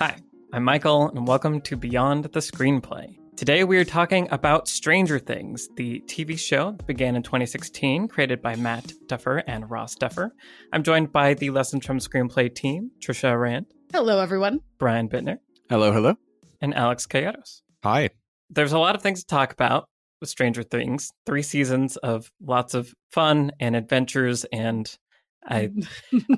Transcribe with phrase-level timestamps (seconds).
[0.00, 0.16] Hi,
[0.52, 3.18] I'm Michael, and welcome to Beyond the Screenplay.
[3.36, 8.40] Today we are talking about Stranger Things, the TV show that began in 2016, created
[8.40, 10.34] by Matt Duffer and Ross Duffer.
[10.72, 14.60] I'm joined by the Lessons from Screenplay team, Trisha Rand, Hello, everyone.
[14.78, 15.38] Brian Bittner,
[15.68, 16.16] Hello, hello.
[16.60, 17.62] and Alex Calleros.
[17.84, 18.10] Hi.
[18.48, 19.86] There's a lot of things to talk about
[20.20, 21.10] with Stranger Things.
[21.26, 24.96] Three seasons of lots of fun and adventures, and
[25.46, 25.70] I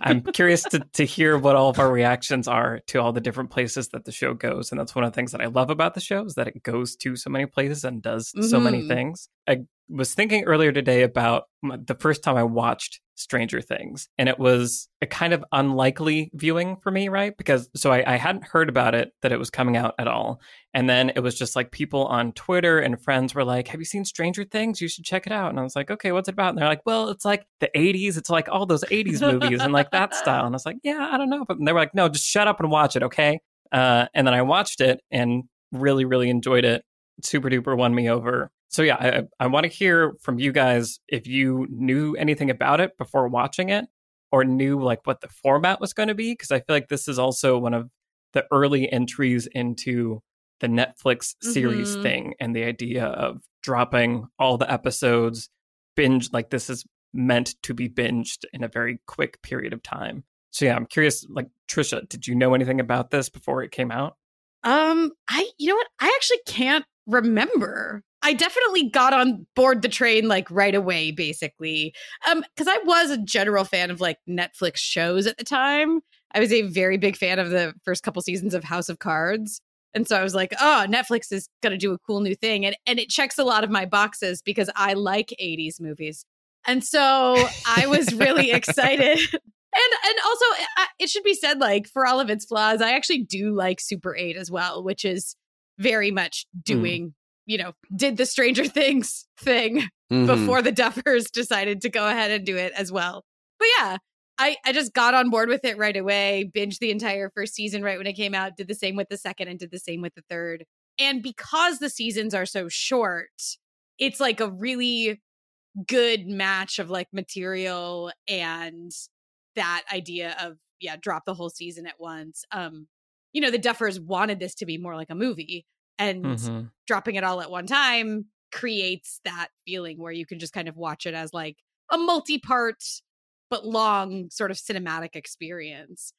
[0.01, 3.51] I'm curious to, to hear what all of our reactions are to all the different
[3.51, 4.71] places that the show goes.
[4.71, 6.63] And that's one of the things that I love about the show is that it
[6.63, 8.89] goes to so many places and does so many Mhm.
[8.89, 9.29] things.
[9.49, 14.39] I was thinking earlier today about the first time I watched Stranger Things, and it
[14.39, 17.37] was a kind of unlikely viewing for me, right?
[17.37, 20.41] Because so I, I hadn't heard about it that it was coming out at all.
[20.75, 23.85] And then it was just like people on Twitter and friends were like, Have you
[23.85, 24.81] seen Stranger Things?
[24.81, 25.51] You should check it out.
[25.51, 26.51] And I was like, Okay, what's it about?
[26.51, 28.17] And they're like, Well, it's like the 80s.
[28.17, 30.47] It's like all those 80s movies and like that style.
[30.47, 31.45] And I was like, Yeah, I don't know.
[31.47, 33.41] But they were like, No, just shut up and watch it, okay?
[33.71, 36.85] Uh, and then I watched it and really, really enjoyed it.
[37.23, 38.51] Super duper won me over.
[38.69, 42.81] So yeah, I, I want to hear from you guys if you knew anything about
[42.81, 43.85] it before watching it
[44.31, 47.07] or knew like what the format was going to be because I feel like this
[47.07, 47.91] is also one of
[48.33, 50.23] the early entries into
[50.61, 52.03] the Netflix series Mhm.
[52.03, 55.51] thing and the idea of dropping all the episodes
[55.97, 60.25] binge like this is meant to be binged in a very quick period of time.
[60.51, 63.91] So yeah, I'm curious like Trisha, did you know anything about this before it came
[63.91, 64.17] out?
[64.63, 65.89] Um, I you know what?
[66.01, 68.03] I actually can't remember.
[68.23, 71.93] I definitely got on board the train like right away, basically.
[72.29, 76.01] Um, because I was a general fan of like Netflix shows at the time.
[76.35, 79.61] I was a very big fan of the first couple seasons of House of Cards.
[79.95, 82.65] And so I was like, oh, Netflix is gonna do a cool new thing.
[82.65, 86.25] And and it checks a lot of my boxes because I like 80s movies.
[86.67, 87.35] And so
[87.67, 89.19] I was really excited.
[89.75, 90.45] And and also
[90.99, 94.15] it should be said like for all of its flaws, I actually do like Super
[94.15, 95.35] 8 as well, which is
[95.79, 97.15] very much doing,
[97.47, 100.27] you know, did the Stranger Things thing Mhm.
[100.27, 103.25] before the Duffers decided to go ahead and do it as well.
[103.59, 103.97] But yeah,
[104.39, 107.83] I, I just got on board with it right away, binged the entire first season
[107.83, 110.01] right when it came out, did the same with the second and did the same
[110.03, 110.65] with the third.
[110.99, 113.31] And because the seasons are so short,
[113.99, 115.21] it's like a really
[115.87, 118.91] good match of like material and
[119.57, 122.45] that idea of yeah, drop the whole season at once.
[122.51, 122.89] Um,
[123.33, 125.67] you know, the Duffers wanted this to be more like a movie
[125.99, 126.71] and Mhm.
[126.87, 130.77] dropping it all at one time creates that feeling where you can just kind of
[130.77, 131.57] watch it as like
[131.91, 132.83] a multi-part
[133.51, 136.13] but long sort of cinematic experience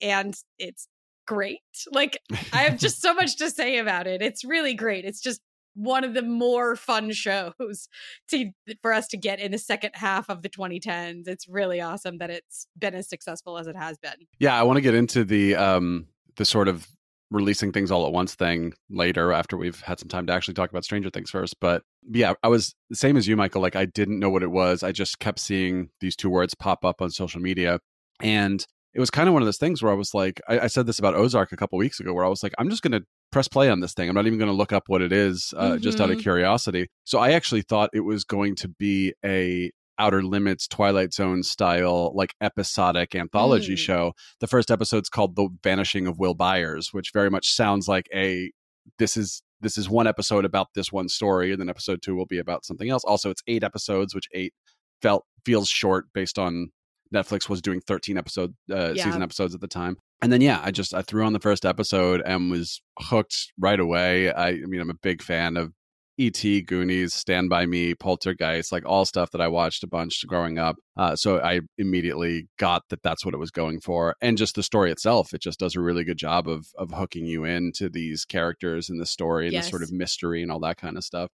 [0.00, 0.88] and it's
[1.26, 1.60] great.
[1.92, 2.18] Like
[2.52, 4.22] i have just so much to say about it.
[4.22, 5.04] It's really great.
[5.04, 5.40] It's just
[5.74, 7.88] one of the more fun shows
[8.28, 8.50] to
[8.82, 12.28] for us to get in the second half of the 2010s it's really awesome that
[12.28, 14.26] it's been as successful as it has been.
[14.38, 16.86] Yeah, I want to get into the um the sort of
[17.30, 20.70] releasing things all at once thing later after we've had some time to actually talk
[20.70, 21.58] about Stranger Things first.
[21.60, 23.62] But yeah, I was the same as you, Michael.
[23.62, 24.82] Like I didn't know what it was.
[24.82, 27.78] I just kept seeing these two words pop up on social media.
[28.20, 30.66] And it was kind of one of those things where I was like, I, I
[30.66, 32.92] said this about Ozark a couple weeks ago, where I was like, I'm just going
[32.92, 34.10] to press play on this thing.
[34.10, 36.22] I'm not even going to look up what it is, uh, just out of Mhm.
[36.22, 36.88] curiosity.
[37.04, 39.70] So I actually thought it was going to be a
[40.02, 43.78] Outer Limits Twilight Zone style, like episodic anthology Mm.
[43.78, 44.12] show.
[44.40, 48.50] The first episode's called The Vanishing of Will Byers, which very much sounds like a
[48.98, 52.26] this is this is one episode about this one story, and then episode two will
[52.26, 53.04] be about something else.
[53.04, 54.52] Also, it's eight episodes, which eight
[55.00, 56.70] felt feels short based on
[57.14, 59.04] Netflix was doing 13 episode uh, Yeah.
[59.04, 59.98] season episodes at the time.
[60.20, 63.78] And then yeah, I just I threw on the first episode and was hooked right
[63.78, 64.32] away.
[64.32, 65.72] I, I mean, I'm a big fan of
[66.18, 70.58] E.T., Goonies, Stand by Me, Poltergeist, like all stuff that I watched a bunch growing
[70.58, 70.76] up.
[70.96, 74.62] Uh, so I immediately got that that's what it was going for, and just the
[74.62, 75.32] story itself.
[75.32, 79.00] It just does a really good job of of hooking you into these characters and
[79.00, 81.30] the story and the sort of mystery and all that kind of stuff.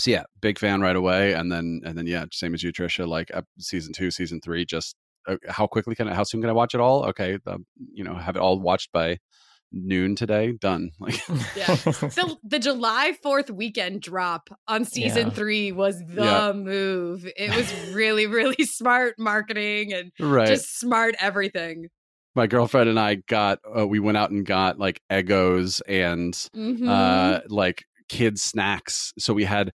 [0.00, 3.06] So yeah, big fan right away, and then and then yeah, same as you, Trisha.
[3.06, 4.96] Like uh, season two, season three, just
[5.28, 6.14] uh, how quickly can I?
[6.14, 7.04] How soon can I watch it all?
[7.04, 9.18] Okay, um, you know, have it all watched by
[9.72, 10.52] noon today.
[10.52, 10.90] Done.
[11.00, 11.20] Like
[11.56, 11.66] Yeah.
[11.74, 15.34] the the July 4th weekend drop on season Yeah.
[15.34, 16.52] 3 was the Yeah.
[16.52, 17.26] move.
[17.36, 20.46] It was really really smart marketing and right.
[20.48, 21.88] just smart everything.
[22.34, 26.88] my girlfriend and I got uh, we went out and got like Eggos and Mhm.
[26.88, 29.12] uh like kids snacks.
[29.18, 29.70] So we had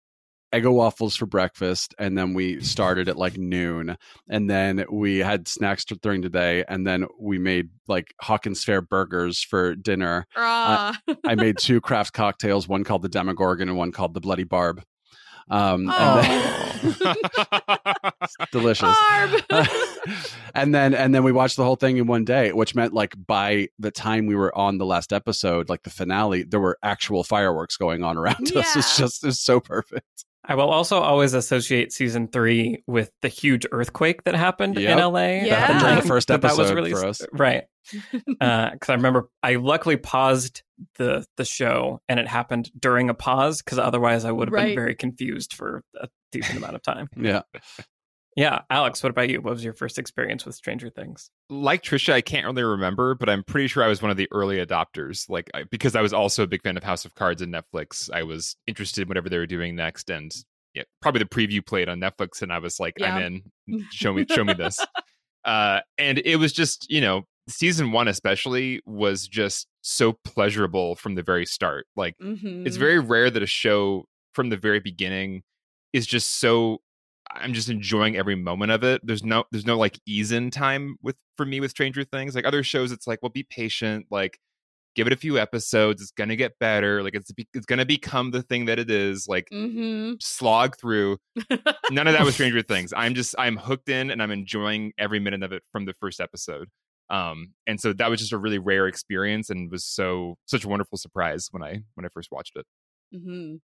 [0.56, 3.98] Eggo waffles for breakfast and then we started at like noon
[4.30, 8.82] and then we had snacks during the day and then we made like Hawkins Fair
[8.82, 10.26] burgers for dinner.
[10.36, 10.98] Ah.
[11.26, 14.82] I made two craft cocktails, one called the Demogorgon and one called the Bloody Barb.
[15.50, 16.20] Um, Oh.
[16.84, 18.14] and then-
[18.52, 18.96] delicious.
[20.54, 23.14] And then and then we watched the whole thing in one day, which meant like
[23.28, 27.24] by the time we were on the last episode, like the finale, there were actual
[27.26, 28.62] fireworks going on around Yeah.
[28.62, 28.76] us.
[28.78, 30.24] It's just it's so perfect.
[30.48, 34.92] I will also always associate season three with the huge earthquake that happened Yep.
[34.92, 35.20] in LA.
[35.46, 35.68] Yeah.
[35.68, 37.02] That during the first episode that was episode released.
[37.02, 37.22] for us.
[37.34, 37.64] right?
[38.42, 40.64] Uh, because I remember I luckily paused
[40.98, 43.62] the the show, and it happened during a pause.
[43.62, 44.68] Because otherwise, I would have Right.
[44.70, 47.10] been very confused for a decent amount of time.
[47.16, 47.42] Yeah.
[48.36, 49.40] Yeah, Alex, what about you?
[49.42, 51.30] What was your first experience with Stranger Things?
[51.50, 54.28] like Trisha, I can't really remember, but I'm pretty sure I was one of the
[54.32, 55.30] early adopters.
[55.30, 58.10] Like I, because I was also a big fan of House of Cards and Netflix,
[58.12, 60.36] I was interested in whatever they were doing next, and
[60.74, 63.16] yeah, probably the preview played on Netflix, and I was like, Yeah.
[63.16, 63.86] I'm in.
[63.92, 64.80] Show me, show me this.
[65.46, 71.14] Uh, and it was just you know season one especially was just so pleasurable from
[71.16, 71.86] the very start.
[71.96, 72.66] Like Mhm.
[72.68, 75.44] it's very rare that a show from the very beginning
[75.94, 76.82] is just so
[77.32, 79.02] I'm just enjoying every moment of it.
[79.04, 82.36] There's no there's no like ease in time with for me with Stranger Things.
[82.36, 84.38] Like other shows, it's like, well, be patient, like
[84.96, 86.02] give it a few episodes.
[86.02, 87.04] It's gonna get better.
[87.04, 89.28] Like it's it's gonna become the thing that it is.
[89.28, 90.22] Like Mhm.
[90.22, 91.18] slog through.
[91.92, 92.94] None of that with Stranger Things.
[92.96, 96.20] I'm just I'm hooked in and I'm enjoying every minute of it from the first
[96.22, 96.70] episode.
[97.10, 100.68] Um, and so that was just a really rare experience and was so such a
[100.70, 102.66] wonderful surprise when I when I first watched it.
[103.14, 103.60] Mhm.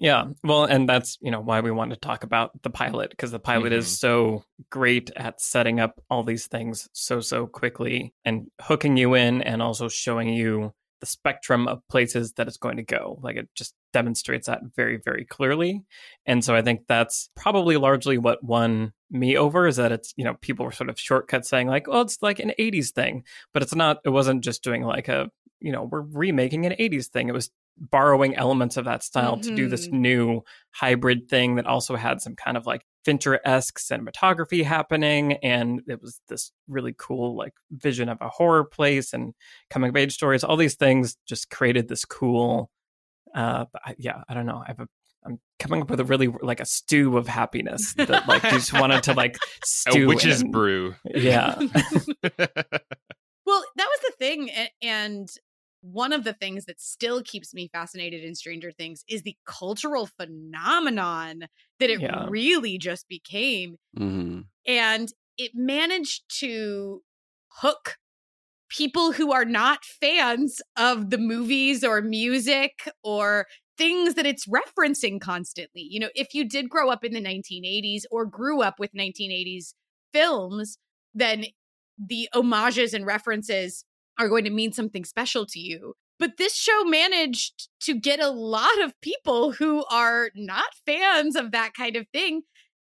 [0.00, 3.30] Yeah, well, and that's you know why we want to talk about the pilot because
[3.32, 3.98] the pilot is Mhm.
[3.98, 9.42] so great at setting up all these things so so quickly and hooking you in,
[9.42, 13.18] and also showing you the spectrum of places that it's going to go.
[13.22, 15.82] Like it just demonstrates that very very clearly,
[16.24, 20.24] and so I think that's probably largely what won me over is that it's you
[20.24, 23.62] know people were sort of shortcut saying like, oh, it's like an '80s thing, but
[23.62, 23.98] it's not.
[24.06, 25.30] It wasn't just doing like a
[25.60, 29.54] you know we're remaking an 80s thing it was borrowing elements of that style to
[29.54, 29.92] do this Mhm.
[29.92, 30.40] new
[30.72, 36.20] hybrid thing that also had some kind of like fincher-esque cinematography happening and it was
[36.28, 39.32] this really cool like vision of a horror place and
[39.70, 42.70] coming of age stories all these things just created this cool
[43.34, 44.86] uh I, yeah i don't know i have a
[45.24, 48.72] I'm coming up with a really like a stew of happiness that like you just
[48.72, 50.50] wanted to like stew a witch's in.
[50.50, 50.94] brew.
[51.04, 51.56] Yeah.
[53.46, 54.50] Well, that was the thing.
[54.80, 55.28] And
[55.82, 60.06] one of the things that still keeps me fascinated in Stranger Things is the cultural
[60.06, 61.44] phenomenon
[61.78, 62.30] that it Yeah.
[62.30, 63.76] really just became.
[63.96, 67.02] hmm And it managed to
[67.48, 67.96] hook
[68.68, 73.46] people who are not fans of the movies or music or
[73.78, 75.82] things that it's referencing constantly.
[75.82, 79.74] You know, if you did grow up in the 1980s or grew up with 1980s
[80.12, 80.78] films,
[81.14, 81.46] then
[81.98, 83.84] the homages and references
[84.20, 85.94] are going to mean something special to you.
[86.18, 91.52] But this show managed to get a lot of people who are not fans of
[91.52, 92.42] that kind of thing.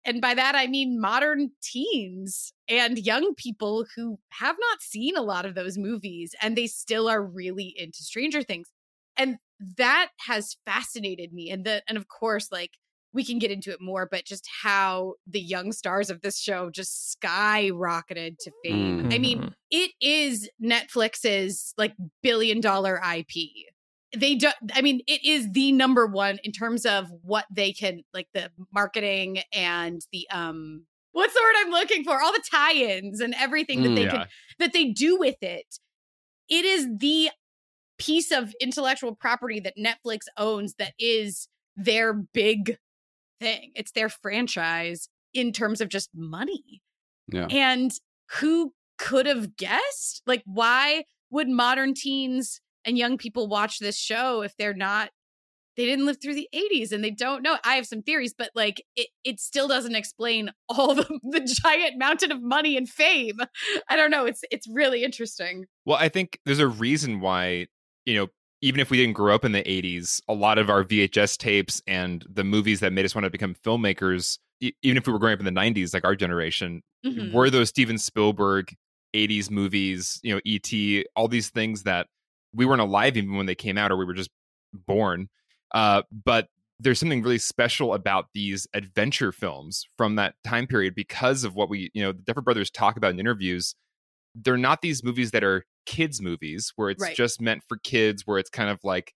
[0.06, 5.22] And by that, I mean modern teens and young people who have not seen a
[5.22, 8.70] lot of those movies and they still are really into Stranger Things.
[9.19, 9.37] And
[9.76, 11.50] that has fascinated me.
[11.50, 12.78] And the, and of course, like
[13.12, 16.71] we can get into it more, but just how the young stars of this show
[16.71, 19.09] just skyrocketed to fame.
[19.12, 19.55] I mean, Mhm.
[19.71, 23.67] it is Netflix's like billion dollar IP.
[24.17, 28.03] They do I mean, it is the number one in terms of what they can
[28.12, 32.21] like the marketing and the um what's the word I'm looking for?
[32.23, 33.95] All the tie-ins and everything that Mm.
[33.97, 34.11] they Yeah.
[34.11, 34.27] can
[34.61, 35.79] that they do with it.
[36.49, 37.31] It is the
[37.99, 42.79] piece of intellectual property that Netflix owns that is their big
[43.41, 43.73] thing.
[43.75, 46.82] It's their franchise in terms of just money.
[47.29, 47.47] Yeah.
[47.51, 47.93] And
[48.39, 50.23] who could have guessed?
[50.27, 55.11] Like, why would modern teens and young people watch this show if they're not?
[55.77, 57.56] They didn't live through the 80s and they don't know.
[57.65, 61.99] I have some theories, but like it, it still doesn't explain all the, the giant
[61.99, 63.39] mountain of money and fame.
[63.89, 64.27] I don't know.
[64.27, 65.67] It's it's really interesting.
[65.87, 67.69] Well, I think there's a reason why,
[68.05, 68.27] you know,
[68.62, 71.81] even if we didn't grow up in the 80s, a lot of our VHS tapes
[71.86, 75.19] and the movies that made us want to become filmmakers, e- even if we were
[75.19, 77.32] growing up in the 90s, like our generation, Mhm.
[77.32, 78.74] were those Steven Spielberg
[79.14, 82.06] 80s movies, you know, E.T., all these things that
[82.52, 84.31] we weren't alive even when they came out or we were just
[84.72, 85.29] born.
[85.72, 86.48] Uh, but
[86.79, 91.69] there's something really special about these adventure films from that time period because of what
[91.69, 93.74] we, you know, the Duffer Brothers talk about in interviews.
[94.34, 97.17] They're not these movies that are kids' movies where it's Right.
[97.17, 99.13] just meant for kids, where it's kind of like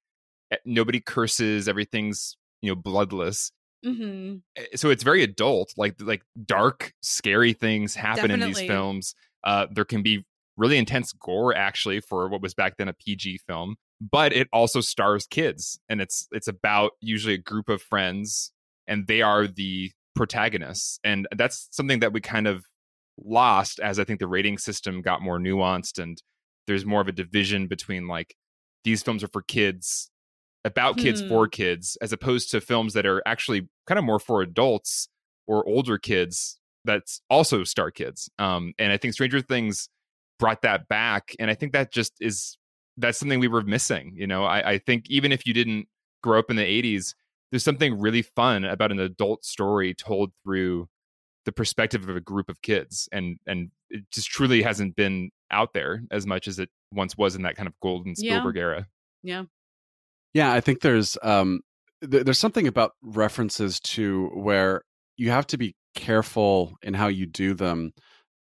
[0.52, 3.50] eh, nobody curses, everything's, you know, bloodless
[3.84, 4.42] Mhm.
[4.56, 9.66] Eh, so it's very adult like like dark scary things happen in these films uh
[9.70, 10.24] there can be
[10.56, 14.80] really intense gore actually for what was back then a pg film but it also
[14.80, 18.52] stars kids and it's it's about usually a group of friends
[18.86, 22.64] and they are the protagonists and that's something that we kind of
[23.18, 26.20] lost as I think the rating system got more nuanced and
[26.66, 28.34] there's more of a division between like
[28.84, 30.10] these films are for kids
[30.64, 31.28] about kids Hmm.
[31.28, 35.08] for kids as opposed to films that are actually kind of more for adults
[35.46, 39.88] or older kids that's also star kids um and i think stranger things
[40.38, 42.56] brought that back and i think that just is
[42.96, 45.86] that's something we were missing you know i, I think even if you didn't
[46.22, 47.14] grow up in the 80s
[47.50, 50.88] there's something really fun about an adult story told through
[51.44, 55.72] the perspective of a group of kids and and it just truly hasn't been out
[55.72, 58.32] there as much as it once was in that kind of golden Yeah.
[58.34, 58.86] Spielberg era.
[59.22, 59.44] Yeah.
[60.34, 61.60] Yeah, I think there's um
[62.08, 64.82] th- there's something about references to where
[65.16, 67.92] you have to be careful in how you do them.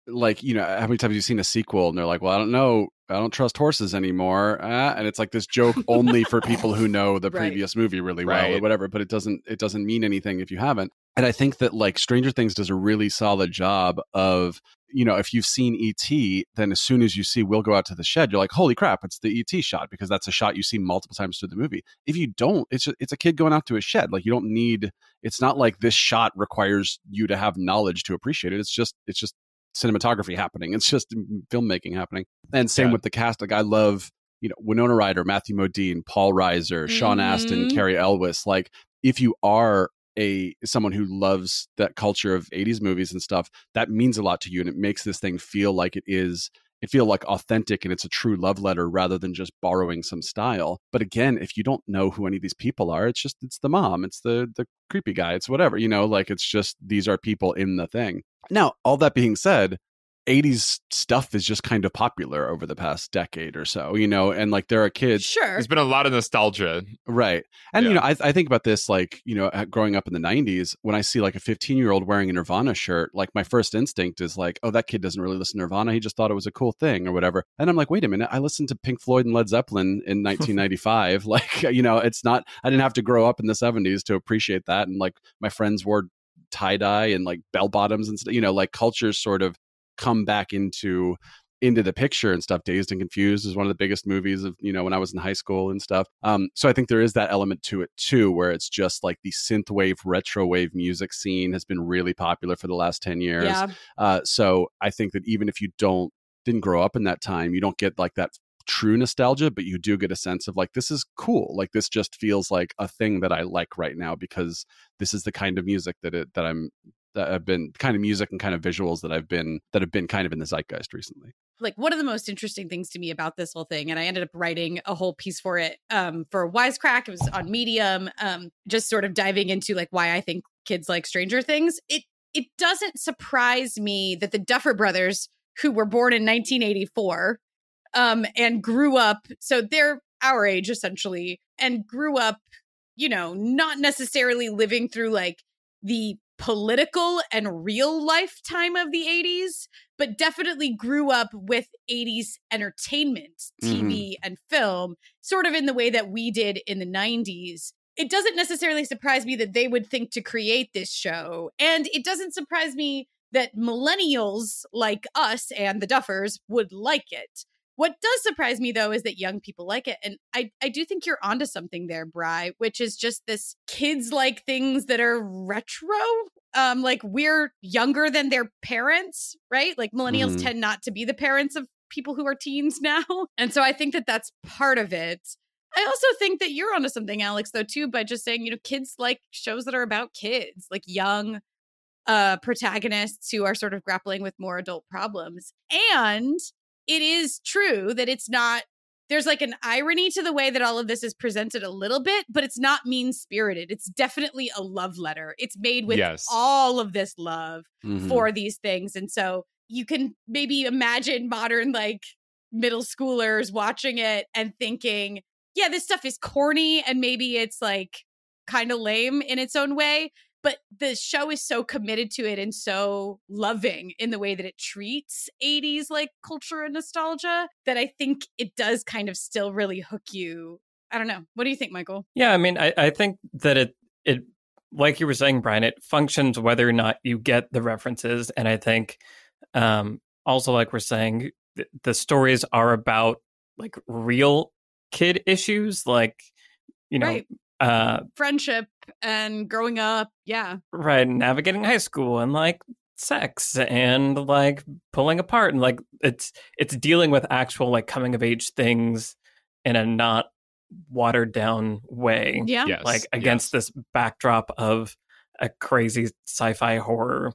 [0.07, 2.33] Like, you know, how many times you've you seen a sequel and they're like, "Well,
[2.33, 6.23] I don't know, I don't trust horses anymore," uh, and it's like this joke only
[6.23, 7.39] for people who know the Right.
[7.39, 8.87] previous movie really well or whatever.
[8.87, 10.91] But it doesn't it doesn't mean anything if you haven't.
[11.15, 14.61] And I think that like Stranger Things does a really solid job of
[14.95, 17.85] you know, if you've seen ET, then as soon as you see Will go out
[17.87, 20.55] to the shed, you're like, holy crap, it's the ET shot because that's a shot
[20.55, 21.83] you see multiple times through the movie.
[22.05, 24.11] If you don't, it's a, it's a kid going out to a shed.
[24.11, 24.91] Like you don't need.
[25.23, 28.59] It's not like this shot requires you to have knowledge to appreciate it.
[28.59, 29.33] It's just it's just
[29.75, 30.73] cinematography happening.
[30.73, 31.13] It's just
[31.49, 32.25] filmmaking happening.
[32.51, 32.93] And same Yeah.
[32.93, 33.41] with the cast.
[33.41, 34.11] Like I love
[34.41, 37.73] you know Winona Ryder, Matthew Modine, Paul Reiser, Sean Astin, Mhm.
[37.73, 38.45] Cary Elwes.
[38.45, 38.69] Like
[39.01, 39.89] if you are
[40.19, 44.39] a someone who loves that culture of 80s movies and stuff that means a lot
[44.41, 46.51] to you and it makes this thing feel like it is
[46.83, 50.21] it feel like authentic and it's a true love letter rather than just borrowing some
[50.21, 50.81] style.
[50.91, 53.57] But again if you don't know who any of these people are it's just it's
[53.59, 57.07] the mom it's the the creepy guy it's whatever you know like it's just these
[57.07, 58.21] are people in the thing.
[58.49, 59.77] Now all that being said
[60.27, 64.31] 80s stuff is just kind of popular over the past decade or so you know
[64.31, 65.47] and like there are kids Sure.
[65.47, 66.83] There's been a lot of nostalgia.
[67.07, 67.43] Right.
[67.73, 70.13] And, you know, I, I think about this like, you know, uh, growing up in
[70.13, 73.29] the 90s, when I see like a 15 year old wearing a Nirvana shirt, like
[73.33, 75.93] my first instinct is like, oh, that kid doesn't really listen to Nirvana.
[75.93, 77.45] He just thought it was a cool thing or whatever.
[77.57, 80.23] And I'm like, wait a minute, I listened to Pink Floyd and Led Zeppelin in
[80.23, 81.25] 1995.
[81.33, 84.15] like, you know, it's not, I didn't have to grow up in the 70s to
[84.15, 84.87] appreciate that.
[84.87, 86.03] And like my friends wore
[86.51, 89.57] tie dye and like bell bottoms and stuff, you know, like cultures sort of
[89.97, 91.15] come back into
[91.63, 92.61] into the picture and stuff.
[92.65, 95.13] Dazed and Confused is one of the biggest movies of, you know, when I was
[95.13, 96.07] in high school and stuff.
[96.21, 99.17] Um, so I think there is that element to it too, where it's just like
[99.23, 103.45] the synthwave, retro wave music scene has been really popular for the last 10 years.
[103.45, 103.67] Yeah.
[103.97, 106.11] Uh, so I think that even if you don't,
[106.43, 108.31] didn't grow up in that time, you don't get like that
[108.67, 111.55] true nostalgia, but you do get a sense of like, this is cool.
[111.55, 114.65] Like this just feels like a thing that I like right now because
[114.99, 116.71] this is the kind of music that it, that I'm,
[117.15, 119.91] that have been kind of music and kind of visuals that I've been, that have
[119.91, 121.31] been kind of in the zeitgeist recently.
[121.59, 124.05] like one of the most interesting things to me about this whole thing and i
[124.05, 128.09] ended up writing a whole piece for it um for wisecrack it was on medium
[128.19, 132.03] um just sort of diving into like why i think kids like stranger things it
[132.33, 135.29] it doesn't surprise me that the duffer brothers
[135.61, 137.39] who were born in 1984
[137.93, 142.39] um and grew up so they're our age essentially and grew up
[142.95, 145.43] you know not necessarily living through like
[145.83, 153.51] the political and real lifetime of the 80s but definitely grew up with 80s entertainment,
[153.63, 154.11] TV mm-hmm.
[154.23, 157.73] and film, sort of in the way that we did in the 90s.
[157.95, 161.51] It doesn't necessarily surprise me that they would think to create this show.
[161.59, 167.45] And it doesn't surprise me that millennials like us and the Duffers would like it.
[167.75, 169.97] What does surprise me though is that young people like it.
[170.03, 174.11] And I, I do think you're onto something there, Bry, which is just this kids
[174.11, 175.87] like things that are retro.
[176.55, 179.75] Um, like we're younger than their parents, right?
[179.77, 180.43] Like millennials Mhm.
[180.43, 183.03] tend not to be the parents of people who are teens now.
[183.37, 185.21] And so I think that that's part of it.
[185.75, 188.57] I also think that you're onto something, Alex, though, too, by just saying, you know,
[188.63, 191.39] kids like shows that are about kids, like young
[192.05, 195.53] uh protagonists who are sort of grappling with more adult problems.
[195.95, 196.37] And
[196.87, 198.63] it is true that it's not
[199.09, 202.01] there's like an irony to the way that all of this is presented a little
[202.01, 203.69] bit, but it's not mean spirited.
[203.69, 205.35] It's definitely a love letter.
[205.37, 206.25] It's made with Yes.
[206.31, 208.07] all of this love Mhm.
[208.07, 208.95] for these things.
[208.95, 212.01] And so you can maybe imagine modern like
[212.51, 215.21] middle schoolers watching it and thinking,
[215.53, 217.97] yeah, this stuff is corny and maybe it's like
[218.47, 220.11] kind of lame in its own way.
[220.43, 224.45] But the show is so committed to it and so loving in the way that
[224.45, 229.53] it treats 80s like culture and nostalgia that I think it does kind of still
[229.53, 230.59] really hook you.
[230.91, 231.23] I don't know.
[231.33, 232.05] What do you think, Michael?
[232.13, 234.23] Yeah, I mean, I, I think that it it
[234.71, 238.47] like you were saying, Brian, it functions whether or not you get the references, and
[238.47, 238.97] I think
[239.53, 243.21] um, also like we're saying, th- the stories are about
[243.57, 244.51] like real
[244.91, 246.19] kid issues, like
[246.89, 247.27] you know, Right.
[247.63, 248.65] Uh, Friendship
[249.01, 250.09] and growing up.
[250.25, 250.57] Yeah.
[250.71, 252.59] right, navigating high school and like
[252.95, 258.23] sex and like pulling apart and like it's it's dealing with actual like coming of
[258.23, 259.15] age things
[259.65, 260.27] in a not
[260.89, 262.65] watered down way Yeah.
[262.65, 263.65] Yes, like against yes.
[263.65, 264.95] this backdrop of
[265.39, 267.33] a crazy sci-fi horror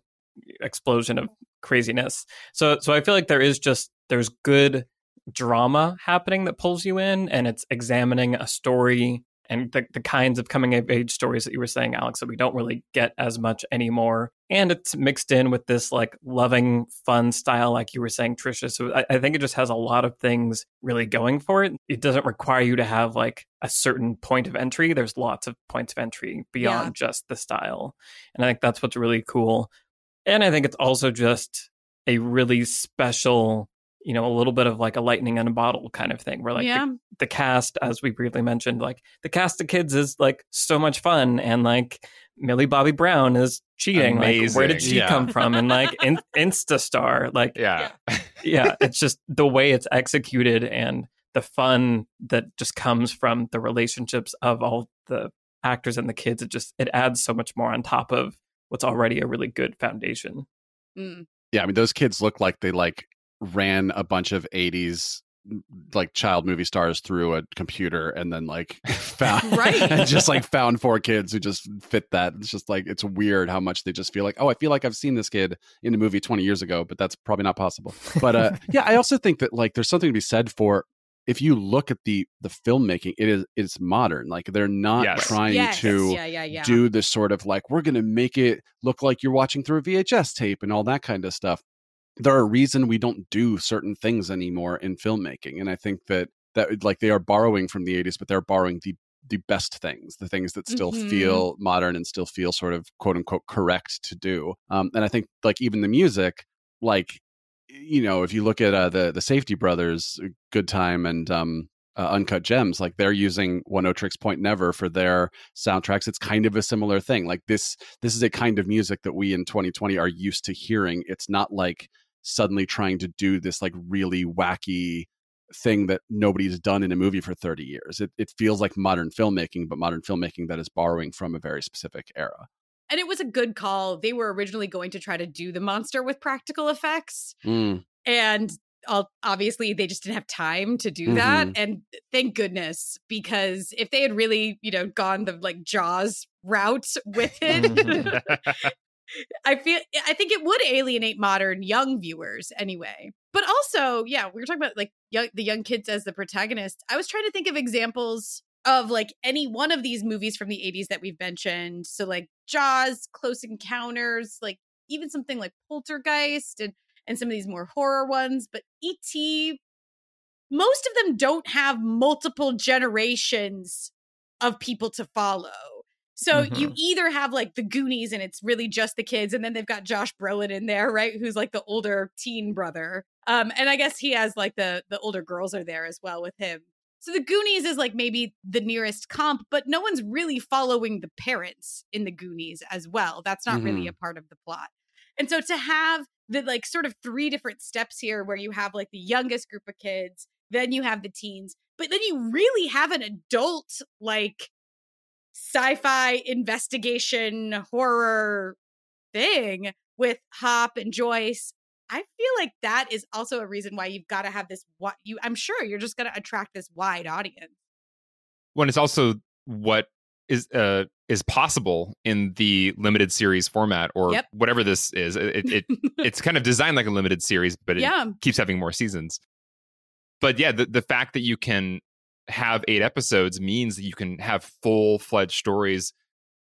[0.61, 1.29] explosion of
[1.61, 4.87] craziness so so i feel like there is just there's good
[5.31, 10.39] drama happening that pulls you in and it's examining a story and the, the kinds
[10.39, 13.13] of coming of age stories that you were saying alex that we don't really get
[13.19, 14.31] as much anymore.
[14.51, 18.71] And it's mixed in with this like loving fun style like you were saying trisha
[18.73, 21.73] so I, I think it just has a lot of things really going for it.
[21.89, 24.93] It doesn't require you to have like a certain point of entry.
[24.93, 27.95] There's lots of points of entry beyond just the style.
[28.35, 29.71] And i think that's what's really cool.
[30.27, 31.71] And i think it's also just
[32.07, 33.69] a really special
[34.09, 36.43] you know a little bit of like a lightning in a bottle kind of thing
[36.43, 36.87] where like yeah.
[36.87, 40.79] the, the cast as we briefly mentioned like the cast of kids is like so
[40.79, 42.03] much fun and like
[42.39, 45.09] millie bobby brown is cheating like where did she Yeah.
[45.09, 47.91] come from and like in, instastar like Yeah.
[48.43, 53.61] yeah it's just the way it's executed and the fun that just comes from the
[53.61, 55.31] relationships of all the
[55.63, 58.39] actors and the kids it just it adds so much more on top of
[58.71, 60.47] what's already a really good foundation
[60.97, 61.27] Mm.
[61.53, 63.07] yeah, I mean, those kids look like they like
[63.41, 65.23] ran a bunch of 80s
[65.95, 69.81] like child movie stars through a computer and then like found Right.
[69.81, 73.49] and just like found four kids who just fit that it's just like it's weird
[73.49, 75.95] how much they just feel like oh i feel like i've seen this kid in
[75.95, 79.17] a movie 20 years ago but that's probably not possible but uh yeah i also
[79.17, 80.85] think that like there's something to be said for
[81.27, 85.27] if you look at the the filmmaking it is it's modern like they're not Yes.
[85.27, 85.81] trying yes.
[85.81, 86.63] to yeah, yeah, yeah.
[86.63, 89.79] do this sort of like we're going to make it look like you're watching through
[89.79, 91.63] a VHS tape and all that kind of stuff.
[92.19, 96.07] There are a reason we don't do certain things anymore in filmmaking, and I think
[96.07, 98.95] that that like they are borrowing from the 80s, but they're borrowing the
[99.29, 101.09] the best things, the things that still Mhm.
[101.09, 104.55] feel modern and still feel sort of quote unquote correct to do.
[104.71, 106.45] Um, and I think like even the music,
[106.81, 107.21] like
[107.69, 110.19] you know, if you look at uh, the the Safdie Brothers,
[110.53, 115.31] Good Time and um, uh, Uncut Gems, like they're using Oneohtrix Point Never for their
[115.57, 116.09] soundtracks.
[116.09, 117.27] It's kind of a similar thing.
[117.27, 120.53] Like this, this is a kind of music that we in 2020 are used to
[120.55, 121.05] hearing.
[121.07, 121.89] It's not like
[122.23, 125.05] suddenly trying to do this like really wacky
[125.55, 128.01] thing that nobody's done in a movie for 30 years.
[128.01, 131.63] It, it feels like modern filmmaking, but modern filmmaking that is borrowing from a very
[131.63, 132.49] specific era.
[132.91, 133.99] And it was a good call.
[133.99, 137.35] They were originally going to try to do the monster with practical effects.
[137.45, 138.51] Mm, And
[139.23, 141.51] obviously, they just didn't have time to do that.
[141.55, 146.87] And thank goodness, because if they had really, you know, gone the like Jaws route
[147.05, 148.21] with it, Mhm.
[149.45, 153.13] I feel I think it would alienate modern young viewers anyway.
[153.33, 156.83] But also, yeah, we were talking about like young, the young kids as the protagonist.
[156.91, 160.49] I was trying to think of examples of like any one of these movies from
[160.49, 161.87] the 80s that we've mentioned.
[161.87, 166.73] So like Jaws, Close Encounters, like even something like Poltergeist and
[167.07, 169.59] and some of these more horror ones, but ET
[170.51, 173.93] most of them don't have multiple generations
[174.41, 175.78] of people to follow.
[176.21, 176.77] So you Mhm.
[176.77, 179.85] either have like the Goonies and it's really just the kids, and then they've got
[179.85, 181.15] Josh Brolin in there, right?
[181.19, 183.05] Who's like the older teen brother.
[183.29, 186.21] Um, and I guess he has like the the older girls are there as well
[186.23, 186.63] with him.
[187.01, 191.11] So the Goonies is like maybe the nearest comp, but no one's really following the
[191.17, 193.23] parents in the Goonies as well.
[193.25, 193.89] That's not really Mhm.
[193.89, 194.71] a part of the plot.
[195.19, 198.75] And so to have the like sort of three different steps here where you have
[198.75, 202.67] like the youngest group of kids, then you have the teens, but then you really
[202.69, 204.51] have an adult like
[205.39, 208.57] sci-fi investigation horror
[209.13, 211.53] thing with Hop and Joyce.
[211.91, 214.97] I feel like that is also a reason why you've got to have this what
[215.05, 217.53] you I'm sure you're just going to attract this wide audience.
[218.55, 219.15] when it's also
[219.47, 219.87] what
[220.29, 224.27] is uh is possible in the limited series format or Yep.
[224.33, 225.65] whatever this is it, it
[225.99, 228.05] it's kind of designed like a limited series but it yeah.
[228.21, 229.19] keeps having more seasons
[230.21, 231.81] but yeah the, the fact that you can
[232.29, 235.93] have eight episodes means that you can have full-fledged stories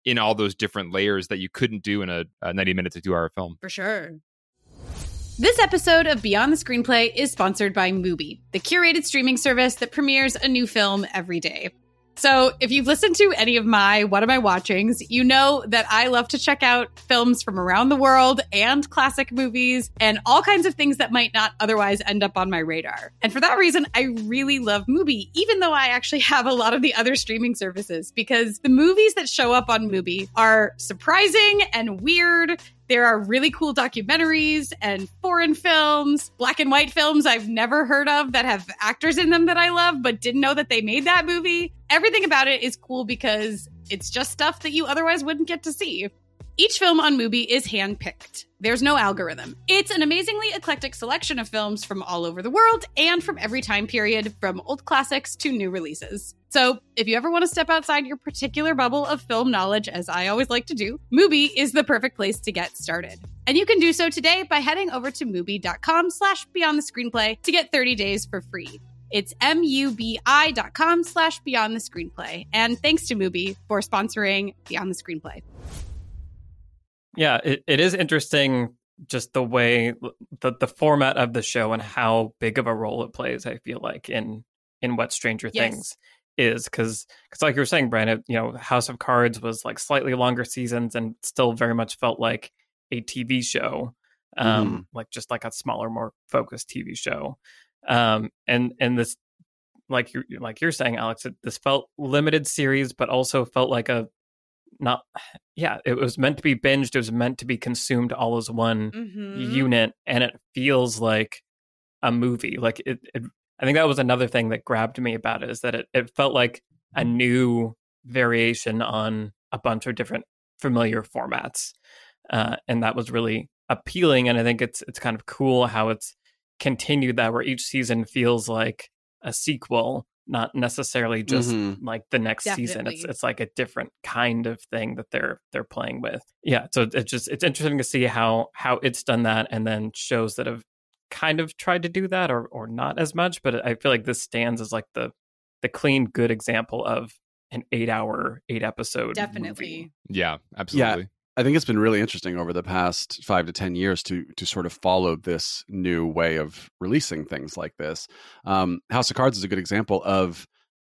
[0.04, 3.00] in all those different layers that you couldn't do in a, a 90 minute to
[3.00, 4.12] two hour film For sure.
[5.36, 9.90] This episode of Beyond the Screenplay is sponsored by Mubi, the curated streaming service that
[9.90, 11.70] premieres a new film every day.
[12.16, 15.84] So, if you've listened to any of my What Am I Watchings, you know that
[15.90, 20.40] I love to check out films from around the world and classic movies and all
[20.40, 23.12] kinds of things that might not otherwise end up on my radar.
[23.20, 26.72] And for that reason, I really love Mubi, even though I actually have a lot
[26.72, 31.62] of the other streaming services, because the movies that show up on Mubi are surprising
[31.72, 37.48] and weird there are really cool documentaries and foreign films, black and white films I've
[37.48, 40.68] never heard of that have actors in them that I love, but didn't know that
[40.68, 41.72] they made that movie.
[41.88, 45.72] Everything about it is cool because it's just stuff that you otherwise wouldn't get to
[45.72, 46.08] see.
[46.56, 48.44] Each film on Mubi is handpicked.
[48.60, 49.56] There's no algorithm.
[49.66, 53.60] It's an amazingly eclectic selection of films from all over the world and from every
[53.60, 56.36] time period, from old classics to new releases.
[56.54, 60.08] So, if you ever want to step outside your particular bubble of film knowledge, as
[60.08, 63.18] I always like to do, Mubi is the perfect place to get started.
[63.48, 67.42] And you can do so today by heading over to Mubi.com slash beyond the screenplay
[67.42, 68.80] to get 30 days for free.
[69.10, 72.46] It's M-U-B-I dot com slash beyond the screenplay.
[72.52, 75.42] And thanks to Mubi for sponsoring Beyond the Screenplay.
[77.16, 78.76] Yeah, it, it is interesting
[79.08, 79.94] just the way
[80.40, 83.58] the the format of the show and how big of a role it plays, I
[83.58, 84.44] feel like, in
[84.80, 85.72] in what Stranger Yes.
[85.72, 85.96] Things
[86.36, 89.78] is because because like you were saying, brandon you know, House of Cards was like
[89.78, 92.52] slightly longer seasons and still very much felt like
[92.90, 93.94] a TV show,
[94.36, 97.38] um, like just like a smaller, more focused TV show,
[97.88, 99.16] um, and and this
[99.88, 103.70] like you are like you're saying, Alex, it, this felt limited series, but also felt
[103.70, 104.08] like a
[104.80, 105.02] not
[105.56, 108.50] yeah, it was meant to be binged, it was meant to be consumed all as
[108.50, 109.40] one Mm-hmm.
[109.40, 111.42] unit and it feels like
[112.02, 113.22] a movie like it, it
[113.60, 116.10] i think that was another thing that grabbed me about it is that it, it
[116.16, 116.62] felt like
[116.94, 120.24] a new variation on a bunch of different
[120.60, 121.72] familiar formats
[122.30, 125.88] uh, and that was really appealing and i think it's it's kind of cool how
[125.88, 126.14] it's
[126.60, 128.88] continued that where each season feels like
[129.22, 131.78] a sequel not necessarily just Mhm.
[131.82, 132.86] like the next season.
[132.86, 136.22] It's it's like a different kind of thing that they're they're playing with.
[136.42, 139.90] Yeah so it's just it's interesting to see how how it's done that and then
[139.94, 140.62] shows that have
[141.10, 144.04] kind of tried to do that or or not as much but i feel like
[144.04, 145.10] this stands as like the
[145.62, 147.12] the clean good example of
[147.50, 149.48] an eight hour eight episode Definitely.
[149.48, 149.92] movie.
[150.10, 151.02] Yeah, absolutely.
[151.02, 151.08] Yeah.
[151.36, 154.44] I think it's been really interesting over the past five to ten years to to
[154.44, 158.06] sort of follow this new way of releasing things like this.
[158.44, 160.46] Um, House of Cards is a good example of.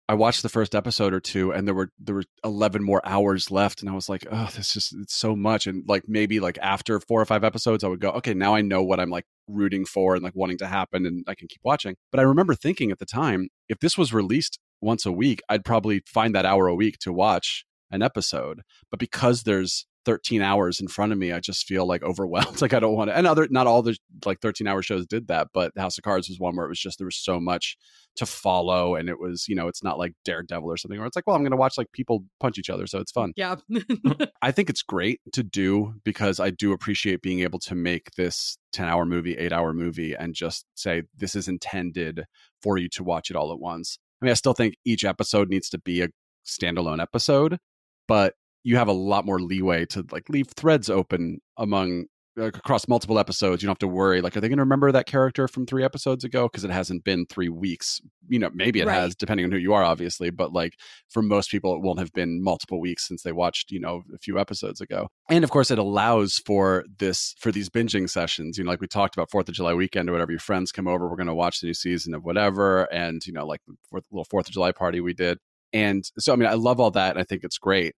[0.07, 3.51] I watched the first episode or two, and there were there were eleven more hours
[3.51, 6.59] left, and I was like, "Oh, this is it's so much." And like maybe like
[6.61, 9.25] after four or five episodes, I would go, "Okay, now I know what I'm like
[9.49, 12.55] rooting for and like wanting to happen, and I can keep watching." But I remember
[12.55, 16.45] thinking at the time, if this was released once a week, I'd probably find that
[16.45, 18.61] hour a week to watch an episode.
[18.91, 22.61] But because there's 13 hours in front of me, I just feel like overwhelmed.
[22.63, 23.17] like I don't want to.
[23.17, 26.29] And other, not all the like 13 hour shows did that, but House of Cards
[26.29, 27.77] was one where it was just there was so much
[28.17, 31.17] to follow, and it was you know it's not like Daredevil or something where it's
[31.17, 33.33] like well I'm going to watch like people punch each other, so it's fun.
[33.37, 33.57] Yeah.
[34.43, 38.59] I think it's great to do because I do appreciate being able to make this
[38.73, 42.25] 10 hour movie, eight hour movie, and just say this is intended
[42.63, 43.99] for you to watch it all at once.
[44.21, 46.09] I mean, I still think each episode needs to be a
[46.47, 47.59] standalone episode,
[48.07, 48.35] but
[48.65, 53.17] you have a lot more leeway to like leave threads open among like, across multiple
[53.19, 53.63] episodes.
[53.63, 55.85] You don't have to worry like, are they going to remember that character from three
[55.85, 56.49] episodes ago?
[56.49, 58.01] Because it hasn't been three weeks.
[58.29, 58.95] You know, maybe it Right.
[58.95, 60.31] has, depending on who you are, obviously.
[60.31, 60.73] But like
[61.11, 64.19] for most people, it won't have been multiple weeks since they watched, you know, a
[64.19, 65.07] few episodes ago.
[65.29, 68.59] And of course, it allows for this for these binging sessions.
[68.59, 70.33] You know, like we talked about Fourth of July weekend or whatever.
[70.33, 73.33] Your friends come over, we're going to watch the new season of whatever, and you
[73.33, 75.39] know, like the fourth, little Fourth of July party we did.
[75.73, 77.95] And so, I mean, I love all that, and I think it's great.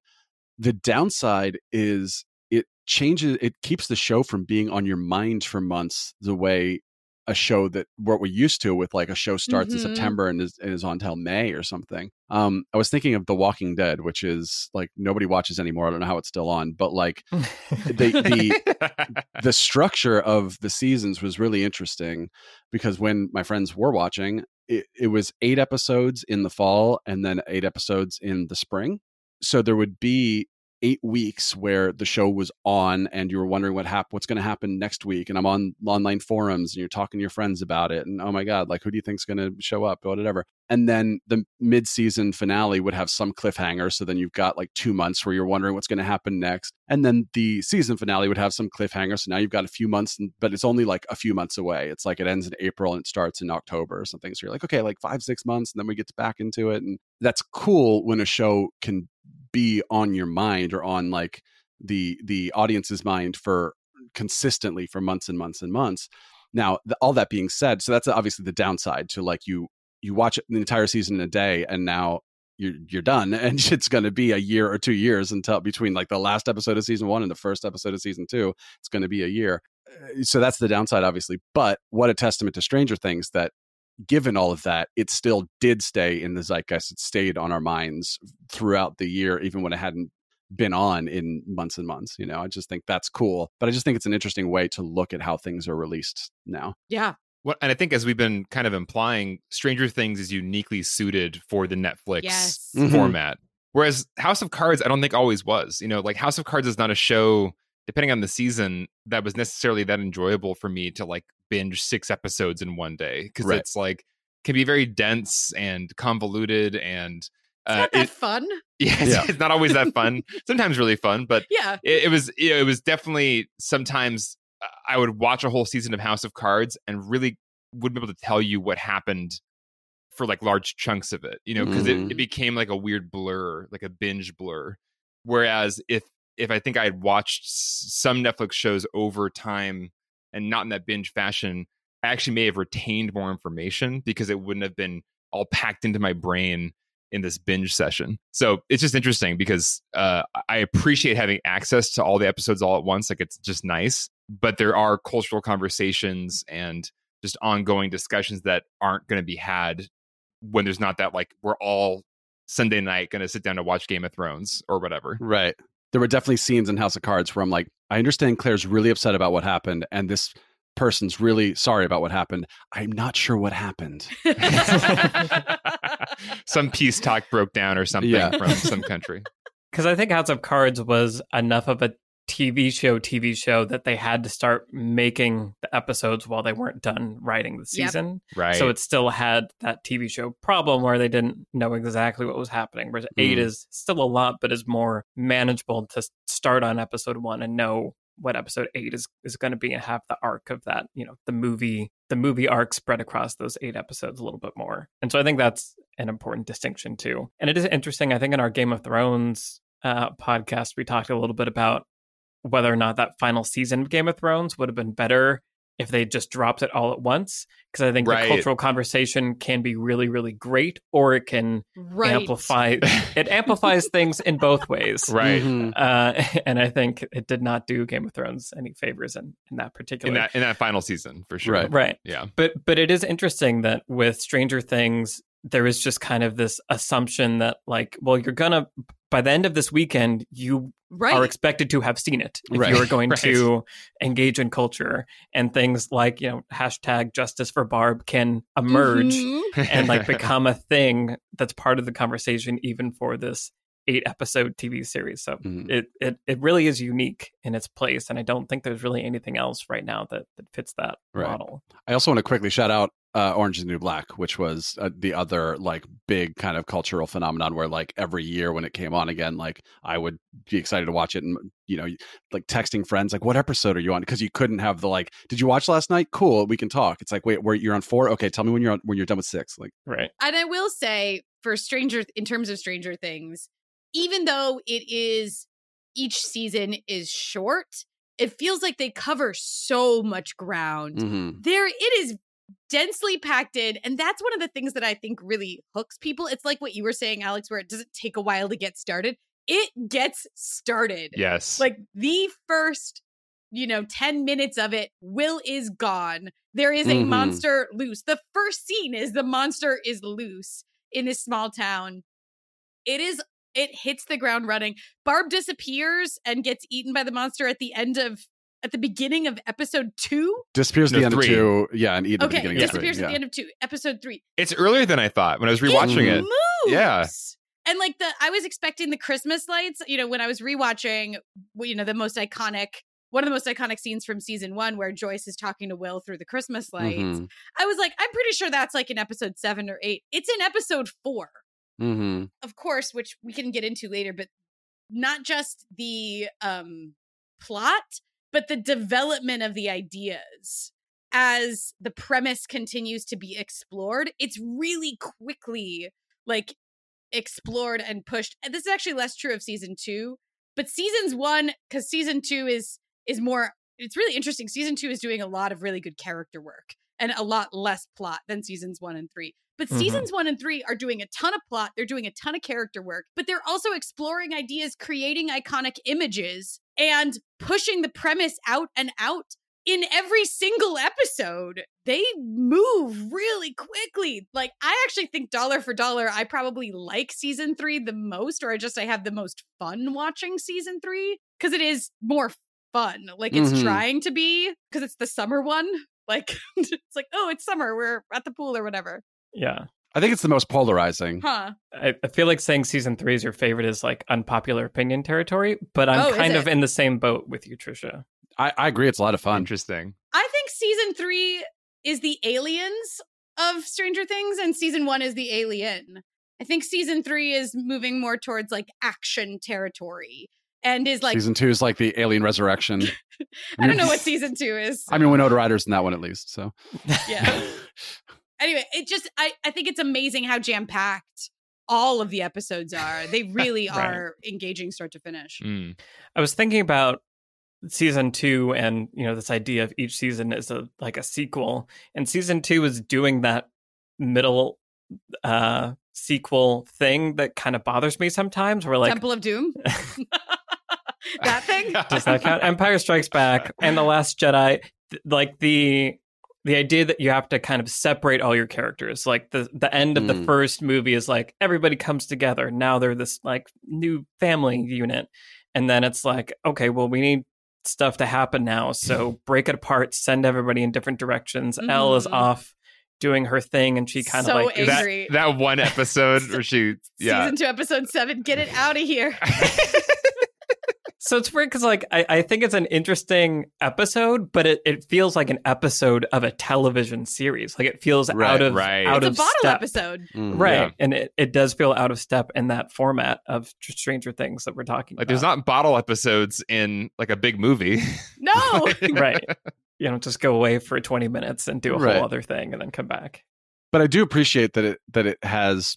[0.58, 5.60] The downside is it changes, it keeps the show from being on your mind for
[5.60, 6.80] months the way
[7.28, 9.82] a show that what we're used to with like a show starts in Mhm.
[9.82, 12.10] September and is, and is on till May or something.
[12.30, 15.88] Um, I was thinking of The Walking Dead, which is like nobody watches anymore.
[15.88, 20.70] I don't know how it's still on, but like the the the structure of the
[20.70, 22.28] seasons was really interesting
[22.70, 27.24] because when my friends were watching, it, it was eight episodes in the fall and
[27.24, 29.00] then eight episodes in the spring.
[29.42, 30.49] So there would be
[30.83, 34.37] eight weeks where the show was on and you were wondering what hap- what's going
[34.37, 37.62] to happen next week and i'm on online forums and you're talking to your friends
[37.62, 40.05] about it and oh my god like who do you think's going to show up?
[40.05, 40.44] or whatever.
[40.68, 44.92] And then the mid-season finale would have some cliffhanger so then you've got like two
[44.92, 48.38] months where you're wondering what's going to happen next and then the season finale would
[48.38, 51.16] have some cliffhanger so now you've got a few months but it's only like a
[51.16, 51.88] few months away.
[51.88, 54.53] It's like it ends in april and it starts in october or something so you're
[54.53, 57.42] like okay like five six months and then we get back into it and that's
[57.42, 59.09] cool when a show can
[59.56, 61.42] be on your mind or on like
[61.80, 63.72] the the audience's mind for
[64.14, 66.10] consistently for months and months and months.
[66.52, 69.68] Now the, all that being said so that's obviously the downside to like you
[70.02, 72.20] you watch the entire season in a day and now
[72.58, 75.94] you're you're done and it's going to be a year or two years until between
[75.94, 78.90] like the last episode of season one and the first episode of season two it's
[78.90, 79.62] going to be a year.
[79.90, 83.52] Uh, so that's the downside obviously but what a testament to stranger things that
[84.06, 87.61] given all of that it still did stay in the zeitgeist it stayed on our
[87.61, 88.18] minds
[88.50, 90.11] throughout the year even when it hadn't
[90.54, 93.72] been on in months and months you know i just think that's cool but i
[93.72, 97.14] just think it's an interesting way to look at how things are released now yeah.
[97.42, 101.40] What, and I think, as we've been kind of implying, Stranger Things is uniquely suited
[101.48, 102.72] for the Netflix Yes.
[102.76, 102.90] Mhm.
[102.90, 103.38] format,
[103.70, 105.80] Whereas House of Cards, I don't think always was.
[105.80, 107.52] You know, like House of Cards is not a show,
[107.87, 112.11] depending on the season, that was necessarily that enjoyable for me to like binge six
[112.11, 113.59] episodes in one day because Right.
[113.61, 114.04] it's like
[114.44, 117.30] can be very dense and convoluted and It's
[117.66, 118.46] uh, not that it- fun.
[118.78, 119.24] yeah, it's, Yeah.
[119.28, 120.22] it's not always that fun.
[120.46, 121.78] Sometimes really fun, but Yeah.
[121.82, 124.37] it, it was you know, it was definitely sometimes
[124.88, 127.37] I would watch a whole season of House of Cards and really
[127.72, 129.32] wouldn't be able to tell you what happened
[130.16, 132.06] for like large chunks of it, you know, because Mhm.
[132.06, 134.76] it, it became like a weird blur, like a binge blur.
[135.24, 136.04] Whereas if
[136.38, 139.90] if I think I had watched some Netflix shows over time
[140.37, 141.66] and not in that binge fashion,
[142.03, 145.99] I actually may have retained more information because it wouldn't have been all packed into
[145.99, 146.72] my brain
[147.11, 148.18] in this binge session.
[148.33, 152.77] So it's just interesting because uh, I appreciate having access to all the episodes all
[152.77, 153.09] at once.
[153.09, 156.90] Like it's just nice, but there are cultural conversations and
[157.22, 159.87] just ongoing discussions that aren't going to be had
[160.42, 162.03] when there's not that like we're all
[162.46, 165.16] Sunday night going to sit down to watch Game of Thrones or whatever.
[165.18, 165.55] Right.
[165.96, 168.90] There were definitely scenes in House of Cards where I'm like, I understand Claire's really
[168.90, 170.35] upset about what happened, and this
[170.74, 172.46] person's really sorry about what happened.
[172.74, 174.06] I'm not sure what happened.
[176.46, 178.37] some peace talk broke down or something Yeah.
[178.37, 179.22] from some country.
[179.72, 181.94] Because I think House of Cards was enough of a
[182.28, 186.82] TV show, TV show that they had to start making the episodes while they weren't
[186.82, 187.86] done writing the Yep.
[187.88, 188.20] season.
[188.34, 188.56] Right.
[188.56, 192.48] So it still had that TV show problem where they didn't know exactly what was
[192.48, 192.90] happening.
[192.90, 193.42] Whereas eight Mhm.
[193.42, 197.94] is still a lot, but is more manageable to start on episode one and know
[198.18, 201.04] what episode eight is, is going to be and have the arc of that, you
[201.04, 204.88] know, the movie, the movie arc spread across those eight episodes a little bit more.
[205.02, 207.30] And so I think that's an important distinction too.
[207.38, 208.12] And it is interesting.
[208.14, 211.86] I think in our Game of Thrones uh, podcast, we talked a little bit about
[212.48, 215.42] whether or not that final season of Game of Thrones would have been better
[215.78, 217.46] if they just dropped it all at once.
[217.70, 218.22] Because I think Right.
[218.22, 222.12] the cultural conversation can be really, really great, or it can right.
[222.14, 222.76] amplify.
[223.16, 225.09] It amplifies things in both ways.
[225.12, 225.42] right.
[225.42, 225.72] Mhm.
[225.76, 229.59] Uh, and I think it did not do Game of Thrones any favors in, in
[229.59, 230.09] that particular.
[230.09, 231.52] In that in that final season for sure.
[231.54, 231.70] Right.
[231.70, 231.98] right.
[232.04, 232.24] Yeah.
[232.37, 236.59] But but it is interesting that with Stranger Things, there is just kind of this
[236.70, 238.66] assumption that like, well, you're gonna
[239.10, 241.14] by the end of this weekend, you right.
[241.14, 242.74] are expected to have seen it if Right.
[242.74, 243.18] you are going Right.
[243.20, 243.64] to
[244.02, 249.68] engage in culture and things like you know hashtag justice for barb can emerge Mhm.
[249.70, 253.50] and like become a thing that's part of the conversation even for this
[253.88, 255.70] eight episode tv series so Mhm.
[255.70, 259.04] it, it it really is unique in its place and i don't think there's really
[259.04, 261.28] anything else right now that, that fits that Right.
[261.30, 264.38] model I also want to quickly shout out uh, Orange is the New Black, which
[264.38, 268.64] was uh, the other like big kind of cultural phenomenon where like every year when
[268.64, 270.18] it came on again, like I would
[270.50, 271.88] be excited to watch it and you know
[272.31, 274.02] like texting friends like what episode are you on?
[274.02, 276.09] Because you couldn't have the like did you watch last night?
[276.12, 277.00] Cool we can talk.
[277.00, 278.11] It's like wait where you're on four?
[278.11, 279.59] Okay tell me when you're on when you're done with six.
[279.59, 280.11] Like right.
[280.22, 283.48] And I will say, for Stranger, in terms of Stranger Things,
[283.94, 285.46] even though it is
[285.94, 287.85] each season is short,
[288.18, 290.98] it feels like they cover so much ground.
[290.98, 291.42] mhm.
[291.42, 292.16] There, it is
[292.70, 296.26] densely packed in, and that's one of the things that I think really hooks people.
[296.26, 298.76] It's like what you were saying, Alex, where it doesn't take a while to get
[298.78, 299.16] started.
[299.46, 301.12] It gets started.
[301.16, 301.61] Yes.
[301.61, 303.02] Like the first,
[303.50, 306.30] you know, 10 minutes of it, Will is gone.
[306.54, 307.09] There is a Mhm.
[307.09, 308.02] monster loose.
[308.02, 312.02] The first scene is the monster is loose in this small town.
[312.85, 313.22] It is
[313.54, 314.76] it hits the ground running.
[315.04, 318.26] Barb disappears and gets eaten by the monster at the end of
[318.66, 320.42] at the beginning of episode 2.
[320.55, 321.26] disappears at No, the end three.
[321.29, 323.09] of two yeah and eat at the Okay, beginning of three, disappears at yeah.
[323.09, 323.48] the end of 2.
[323.62, 324.22] Episode 3.
[324.37, 326.20] it's earlier than I thought when I was rewatching it it.
[326.22, 326.33] moves.
[326.66, 327.07] Yeah.
[327.68, 331.16] And like the I was expecting the Christmas lights, you know, when I was rewatching
[331.57, 332.68] you know, the most iconic
[333.11, 336.00] one of the most iconic scenes from season 1 where Joyce is talking to Will
[336.00, 336.98] through the Christmas lights.
[336.98, 337.29] Mhm.
[337.59, 340.02] I was like, I'm pretty sure that's like in episode 7 or 8.
[340.12, 341.31] It's in episode 4.
[341.81, 342.31] Mhm.
[342.42, 344.29] Of course, which we can get into later, but
[344.90, 346.94] not just the um
[347.40, 347.85] plot,
[348.37, 350.70] but the development of the ideas
[351.11, 354.12] as the premise continues to be explored.
[354.18, 355.88] It's really quickly
[356.27, 356.55] like
[357.12, 358.37] explored and pushed.
[358.44, 360.18] And this is actually less true of season 2,
[360.55, 364.49] but seasons 1 cuz season 2 is is more it's really interesting.
[364.49, 367.87] Season 2 is doing a lot of really good character work and a lot less
[367.96, 369.35] plot than seasons 1 and 3.
[369.57, 369.70] But Mhm.
[369.70, 372.42] seasons 1 and 3 are doing a ton of plot, they're doing a ton of
[372.42, 378.68] character work, but they're also exploring ideas, creating iconic images and pushing the premise out
[378.76, 379.26] and out
[379.64, 384.28] in every single episode, they move really quickly.
[384.32, 388.50] Like I actually think dollar for dollar, I probably like season three the most, or
[388.52, 392.30] I just I have the most fun watching season three because it is more
[392.72, 393.06] fun.
[393.18, 393.62] Like it's Mhm.
[393.62, 395.68] trying to be because it's the summer one.
[396.06, 397.74] Like it's like oh, it's summer.
[397.74, 399.02] We're at the pool or whatever.
[399.34, 399.64] yeah
[399.96, 401.22] I think it's the most polarizing.
[401.22, 401.52] Huh.
[401.72, 405.56] I, I feel like saying season three is your favorite is like unpopular opinion territory,
[405.72, 408.04] but I'm Oh, kind of in the same boat with you, Trisha.
[408.37, 408.88] I, I agree.
[408.88, 409.38] It's a lot of fun.
[409.40, 409.94] Interesting.
[410.12, 411.42] I think season three
[411.82, 413.00] is the aliens
[413.38, 416.02] of Stranger Things, and season one is the alien.
[416.42, 420.28] I think season three is moving more towards like action territory
[420.62, 422.82] and is like Season two is like the alien resurrection.
[423.59, 424.85] I don't know what season two is.
[424.90, 426.35] I mean, Winona Ryder's in that one at least.
[426.35, 426.52] So
[427.09, 427.42] Yeah.
[428.40, 431.31] anyway, it just I, I think it's amazing how jam packed
[431.68, 433.07] all of the episodes are.
[433.09, 433.79] They really Right.
[433.85, 435.40] are engaging start to finish.
[435.44, 435.79] Mm.
[436.14, 437.03] I was thinking about
[437.68, 441.68] season two and you know this idea of each season is a like a sequel
[441.94, 443.49] and season two is doing that
[443.99, 444.59] middle
[445.25, 449.55] uh sequel thing that kind of bothers me sometimes where like Temple of Doom.
[451.22, 451.72] that thing.
[451.88, 454.61] does that count empire strikes back and the last jedi
[455.05, 455.94] like the
[456.46, 459.72] the idea that you have to kind of separate all your characters like the the
[459.74, 460.24] end of the Mm.
[460.26, 465.09] first movie is like everybody comes together now they're this like new family unit
[465.54, 467.24] and then it's like okay well we need
[467.64, 472.06] stuff to happen now so break it apart send everybody in different directions El is
[472.06, 472.12] Mhm.
[472.12, 472.54] off
[473.00, 475.09] doing her thing and she kind So of like angry.
[475.11, 477.24] That that one episode where she yeah.
[477.24, 478.22] Season two, episode seven.
[478.22, 479.14] Get it out of here.
[481.06, 484.84] So it's weird because, like, I, I think it's an interesting episode, but it, it
[484.88, 487.56] feels like an episode of a television series.
[487.58, 488.86] Like it feels Right, out of right.
[488.86, 489.54] out It's a of bottle step.
[489.54, 490.08] episode.
[490.14, 490.38] Mm.
[490.40, 490.52] right?
[490.52, 490.70] Yeah.
[490.80, 494.44] And it, it does feel out of step in that format of Tr- Stranger Things
[494.44, 495.02] that we're talking about.
[495.02, 497.80] Like there's not bottle episodes in like a big movie.
[498.18, 498.68] No.
[498.94, 499.24] right.
[499.78, 501.96] You know, just go away for twenty minutes and do a Right.
[501.96, 503.24] whole other thing, and then come back.
[503.72, 505.76] but I do appreciate that it that it has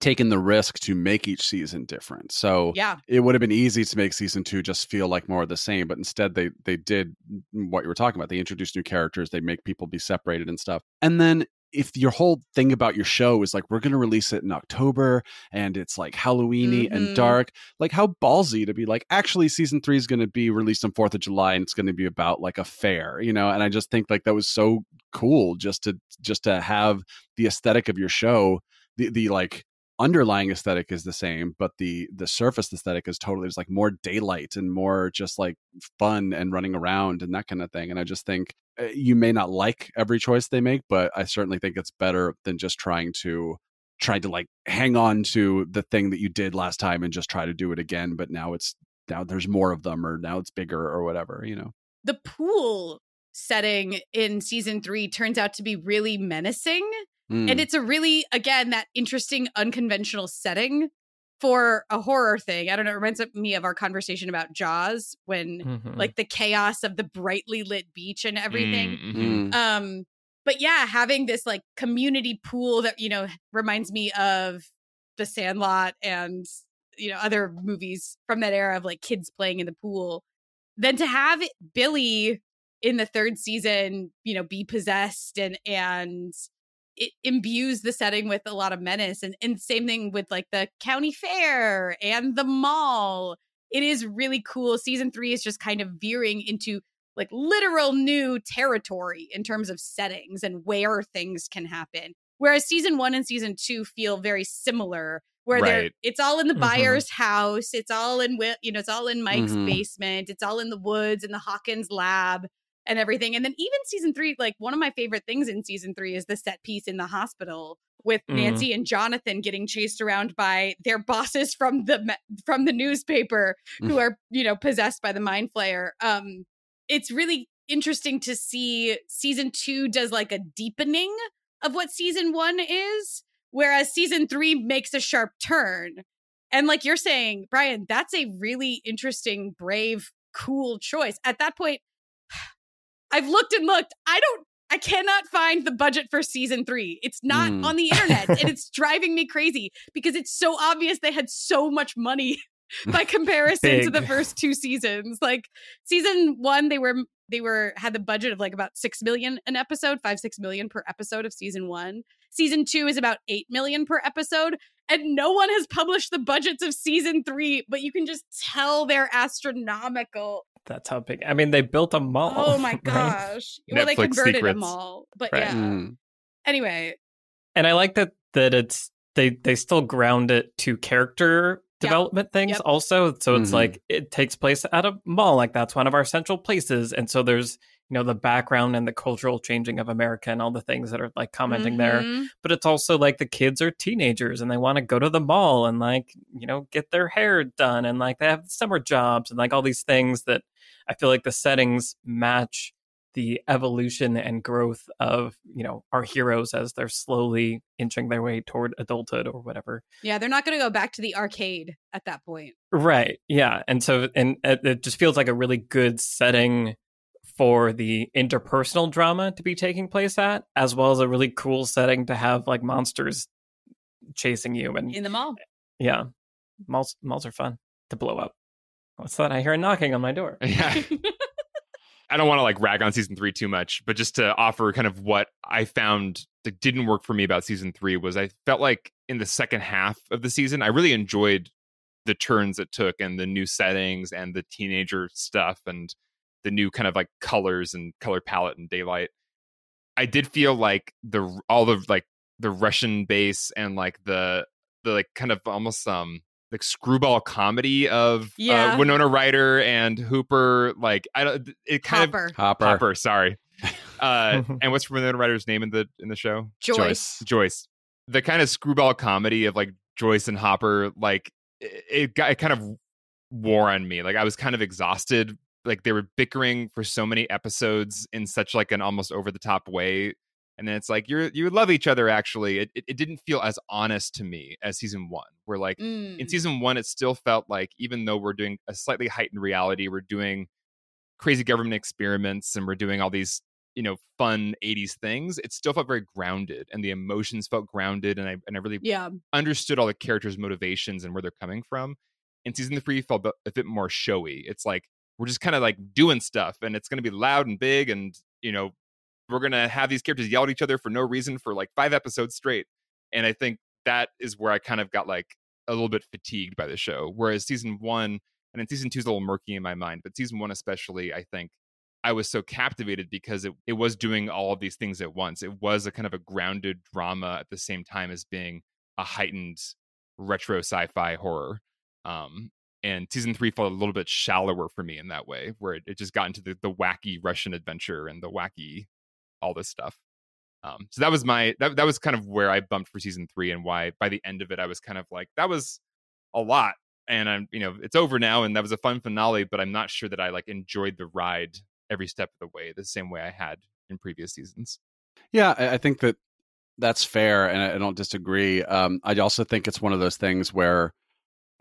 [0.00, 2.32] taken the risk to make each season different.
[2.32, 2.96] So yeah.
[3.06, 5.56] it would have been easy to make season two just feel like more of the
[5.56, 7.14] same, but instead they they did
[7.52, 8.28] what you were talking about.
[8.28, 10.82] They introduced new characters, they make people be separated and stuff.
[11.00, 14.32] And then if your whole thing about your show is like we're going to release
[14.32, 16.92] it in October and it's like Halloweeny Mhm.
[16.94, 20.50] and dark, like how ballsy to be like actually season 3 is going to be
[20.50, 23.32] released on 4th of July and it's going to be about like a fair, you
[23.32, 23.50] know?
[23.50, 27.00] And I just think like that was so cool just to just to have
[27.36, 28.60] the aesthetic of your show,
[28.96, 29.64] the the like
[29.98, 33.92] underlying aesthetic is the same but the the surface aesthetic is totally just like more
[34.02, 35.56] daylight and more just like
[35.98, 39.14] fun and running around and that kind of thing and i just think uh, you
[39.14, 42.78] may not like every choice they make but i certainly think it's better than just
[42.78, 43.56] trying to
[44.00, 47.30] try to like hang on to the thing that you did last time and just
[47.30, 48.74] try to do it again but now it's
[49.08, 51.70] now there's more of them or now it's bigger or whatever you know
[52.02, 53.00] The pool
[53.34, 56.88] setting in season three turns out to be really menacing.
[57.32, 57.50] Mm.
[57.50, 60.90] And it's a really, again, that interesting, unconventional setting
[61.40, 62.70] for a horror thing.
[62.70, 62.92] I don't know.
[62.92, 65.96] It reminds me of our conversation about Jaws when, Mhm.
[65.96, 68.98] like, the chaos of the brightly lit beach and everything.
[68.98, 69.50] Mm, mhm.
[69.50, 69.54] Mm.
[69.54, 70.04] Um,
[70.44, 74.62] but yeah, having this like community pool that you know reminds me of
[75.16, 76.44] The Sandlot and
[76.98, 80.22] you know other movies from that era of like kids playing in the pool.
[80.76, 81.42] Then to have
[81.74, 82.42] Billy
[82.82, 86.34] in the third season, you know, be possessed and and
[86.96, 90.46] it imbues the setting with a lot of menace and and same thing with like
[90.52, 93.36] the county fair and the mall.
[93.70, 94.78] It is really cool.
[94.78, 96.80] Season 3 is just kind of veering into
[97.16, 102.14] like literal new territory in terms of settings and where things can happen.
[102.38, 106.54] Whereas season one and season two feel very similar, where they're it's all in the
[106.54, 107.04] Mhm.
[107.04, 109.64] Byers' house, it's all in you know, it's all in Mike's Mhm.
[109.64, 112.46] basement, it's all in the woods in the Hawkins lab
[112.86, 113.34] and everything.
[113.34, 116.26] And then even season three, like one of my favorite things in season three is
[116.26, 118.36] the set piece in the hospital with Mm.
[118.36, 123.98] Nancy and Jonathan getting chased around by their bosses from the from the newspaper who
[123.98, 125.90] are you know possessed by the mind flayer.
[126.02, 126.44] Um,
[126.88, 131.16] it's really interesting to see season two does like a deepening
[131.62, 136.02] of what season one is, whereas season three makes a sharp turn.
[136.52, 141.18] And like you're saying, Brian, that's a really interesting, brave, cool choice.
[141.24, 141.80] At that point,
[143.14, 143.94] I've looked and looked.
[144.06, 146.98] I don't I cannot find the budget for season three.
[147.02, 147.64] It's not Hmm.
[147.64, 151.70] on the internet, and it's driving me crazy because it's so obvious they had so
[151.70, 152.38] much money
[152.86, 155.18] by comparison to the first two seasons.
[155.22, 155.44] Like
[155.84, 156.94] season one, they were
[157.30, 160.68] they were had the budget of like about six million an episode, five six million
[160.68, 162.02] per episode of season one.
[162.30, 164.56] Season two is about eight million per episode,
[164.90, 167.64] and no one has published the budgets of season three.
[167.68, 170.46] But you can just tell they're astronomical.
[170.66, 171.22] That's how big.
[171.26, 172.32] I mean, they built a mall.
[172.36, 172.84] Oh my right?
[172.84, 173.58] gosh!
[173.70, 174.54] Well, they converted secrets.
[174.54, 175.42] them all, but Right.
[175.42, 175.54] yeah.
[175.54, 175.96] Mm.
[176.46, 176.96] Anyway,
[177.54, 181.90] and I like that that it's they they still ground it to character Yep.
[181.90, 182.62] development things Yep.
[182.64, 183.14] also.
[183.20, 183.54] So it's Mhm.
[183.54, 187.10] like it takes place at a mall, like that's one of our central places, and
[187.10, 187.58] so there's
[187.90, 191.02] you know the background and the cultural changing of America and all the things that
[191.02, 192.00] are like commenting there.
[192.00, 192.28] Mhm.
[192.42, 195.20] But it's also like the kids are teenagers and they want to go to the
[195.20, 199.30] mall and like you know get their hair done and like they have summer jobs
[199.30, 200.42] and like all these things that
[200.88, 202.72] I feel like the settings match
[203.14, 208.40] the evolution and growth of you know our heroes as they're slowly inching their way
[208.40, 212.04] toward adulthood or whatever Yeah, they're not going to go back to the arcade at
[212.06, 212.54] that point.
[212.72, 216.74] right yeah and so and it just feels like a really good setting
[217.36, 221.64] for the interpersonal drama to be taking place at as well as a really cool
[221.66, 223.28] setting to have like monsters
[224.16, 225.36] chasing you and In the mall.
[225.78, 226.02] yeah
[226.66, 227.58] malls malls are fun
[227.90, 228.32] to blow up
[228.96, 230.82] what's that i hear a knocking on my door Yeah.
[232.10, 234.72] I don't want to like rag on season three too much, but just to offer
[234.72, 238.28] kind of what I found that didn't work for me about season three was I
[238.46, 241.50] felt like in the second half of the season, I really enjoyed
[242.06, 245.92] the turns it took and the new settings and the teenager stuff and
[246.44, 249.08] the new kind of like colors and color palette and daylight.
[249.96, 252.04] I did feel like the all the like
[252.38, 254.46] the Russian base and like the
[254.82, 256.20] the like kind of almost um
[256.54, 258.74] like screwball comedy of Yeah.
[258.74, 260.72] uh, Winona Ryder and Hooper.
[260.78, 262.32] Like I don't, it kind Hopper.
[262.36, 262.64] Hopper.
[262.64, 262.94] of Hopper.
[262.94, 263.36] Sorry,
[264.00, 266.50] uh, and what's Winona Ryder's name in the in the show?
[266.60, 267.20] Joyce.
[267.24, 267.66] Joyce.
[268.06, 270.92] The kind of screwball comedy of like Joyce and Hopper.
[270.96, 272.62] Like it, it got it kind of
[273.30, 274.02] wore on me.
[274.02, 275.36] Like I was kind of exhausted.
[275.64, 279.38] Like they were bickering for so many episodes in such like an almost over the
[279.38, 280.14] top way.
[280.56, 282.08] And then it's like you're you love each other.
[282.08, 285.26] Actually, it, it it didn't feel as honest to me as season one.
[285.46, 286.18] Where like Mm.
[286.18, 289.88] in season one, it still felt like even though we're doing a slightly heightened reality,
[289.88, 290.46] we're doing
[291.18, 293.40] crazy government experiments and we're doing all these
[293.74, 298.18] you know fun 80s things it still felt very grounded and the emotions felt grounded
[298.18, 299.08] and i and i really yeah.
[299.32, 301.96] understood all the characters motivations and where they're coming from
[302.44, 304.84] in season three felt a bit more showy it's like
[305.18, 307.90] we're just kind of like doing stuff and it's going to be loud and big
[307.90, 308.70] and you know
[309.28, 311.92] we're to have these characters yell at each other for no reason for like five
[311.92, 312.66] episodes straight
[313.12, 315.26] and i think that is where i kind of got like
[315.68, 318.18] a little bit fatigued by the show whereas season one
[318.52, 321.12] and then season two is a little murky in my mind but season one especially
[321.12, 321.50] i think
[322.02, 325.42] i was so captivated because it, it was doing all of these things at once.
[325.42, 328.60] It was a kind of a grounded drama at the same time as being
[328.98, 329.56] a heightened
[330.18, 331.60] retro sci-fi horror
[332.04, 332.50] um
[332.84, 335.82] and season three felt a little bit shallower for me in that way where it,
[335.86, 338.86] it just got into the, the wacky russian adventure and the wacky
[339.44, 339.96] all this stuff
[340.62, 343.26] um so that was my that, that was kind of where i bumped for season
[343.32, 345.80] three and why by the end of it i was kind of like that was
[346.34, 346.74] a lot
[347.08, 349.72] and i'm you know it's over now and that was a fun finale but i'm
[349.72, 351.56] not sure that i like enjoyed the ride
[351.90, 353.58] every step of the way the same way i had
[353.90, 354.78] in previous seasons
[355.32, 356.16] Yeah, I, think that
[356.78, 358.62] that's fair, and I, I don't disagree.
[358.62, 360.92] Um, I also think it's one of those things where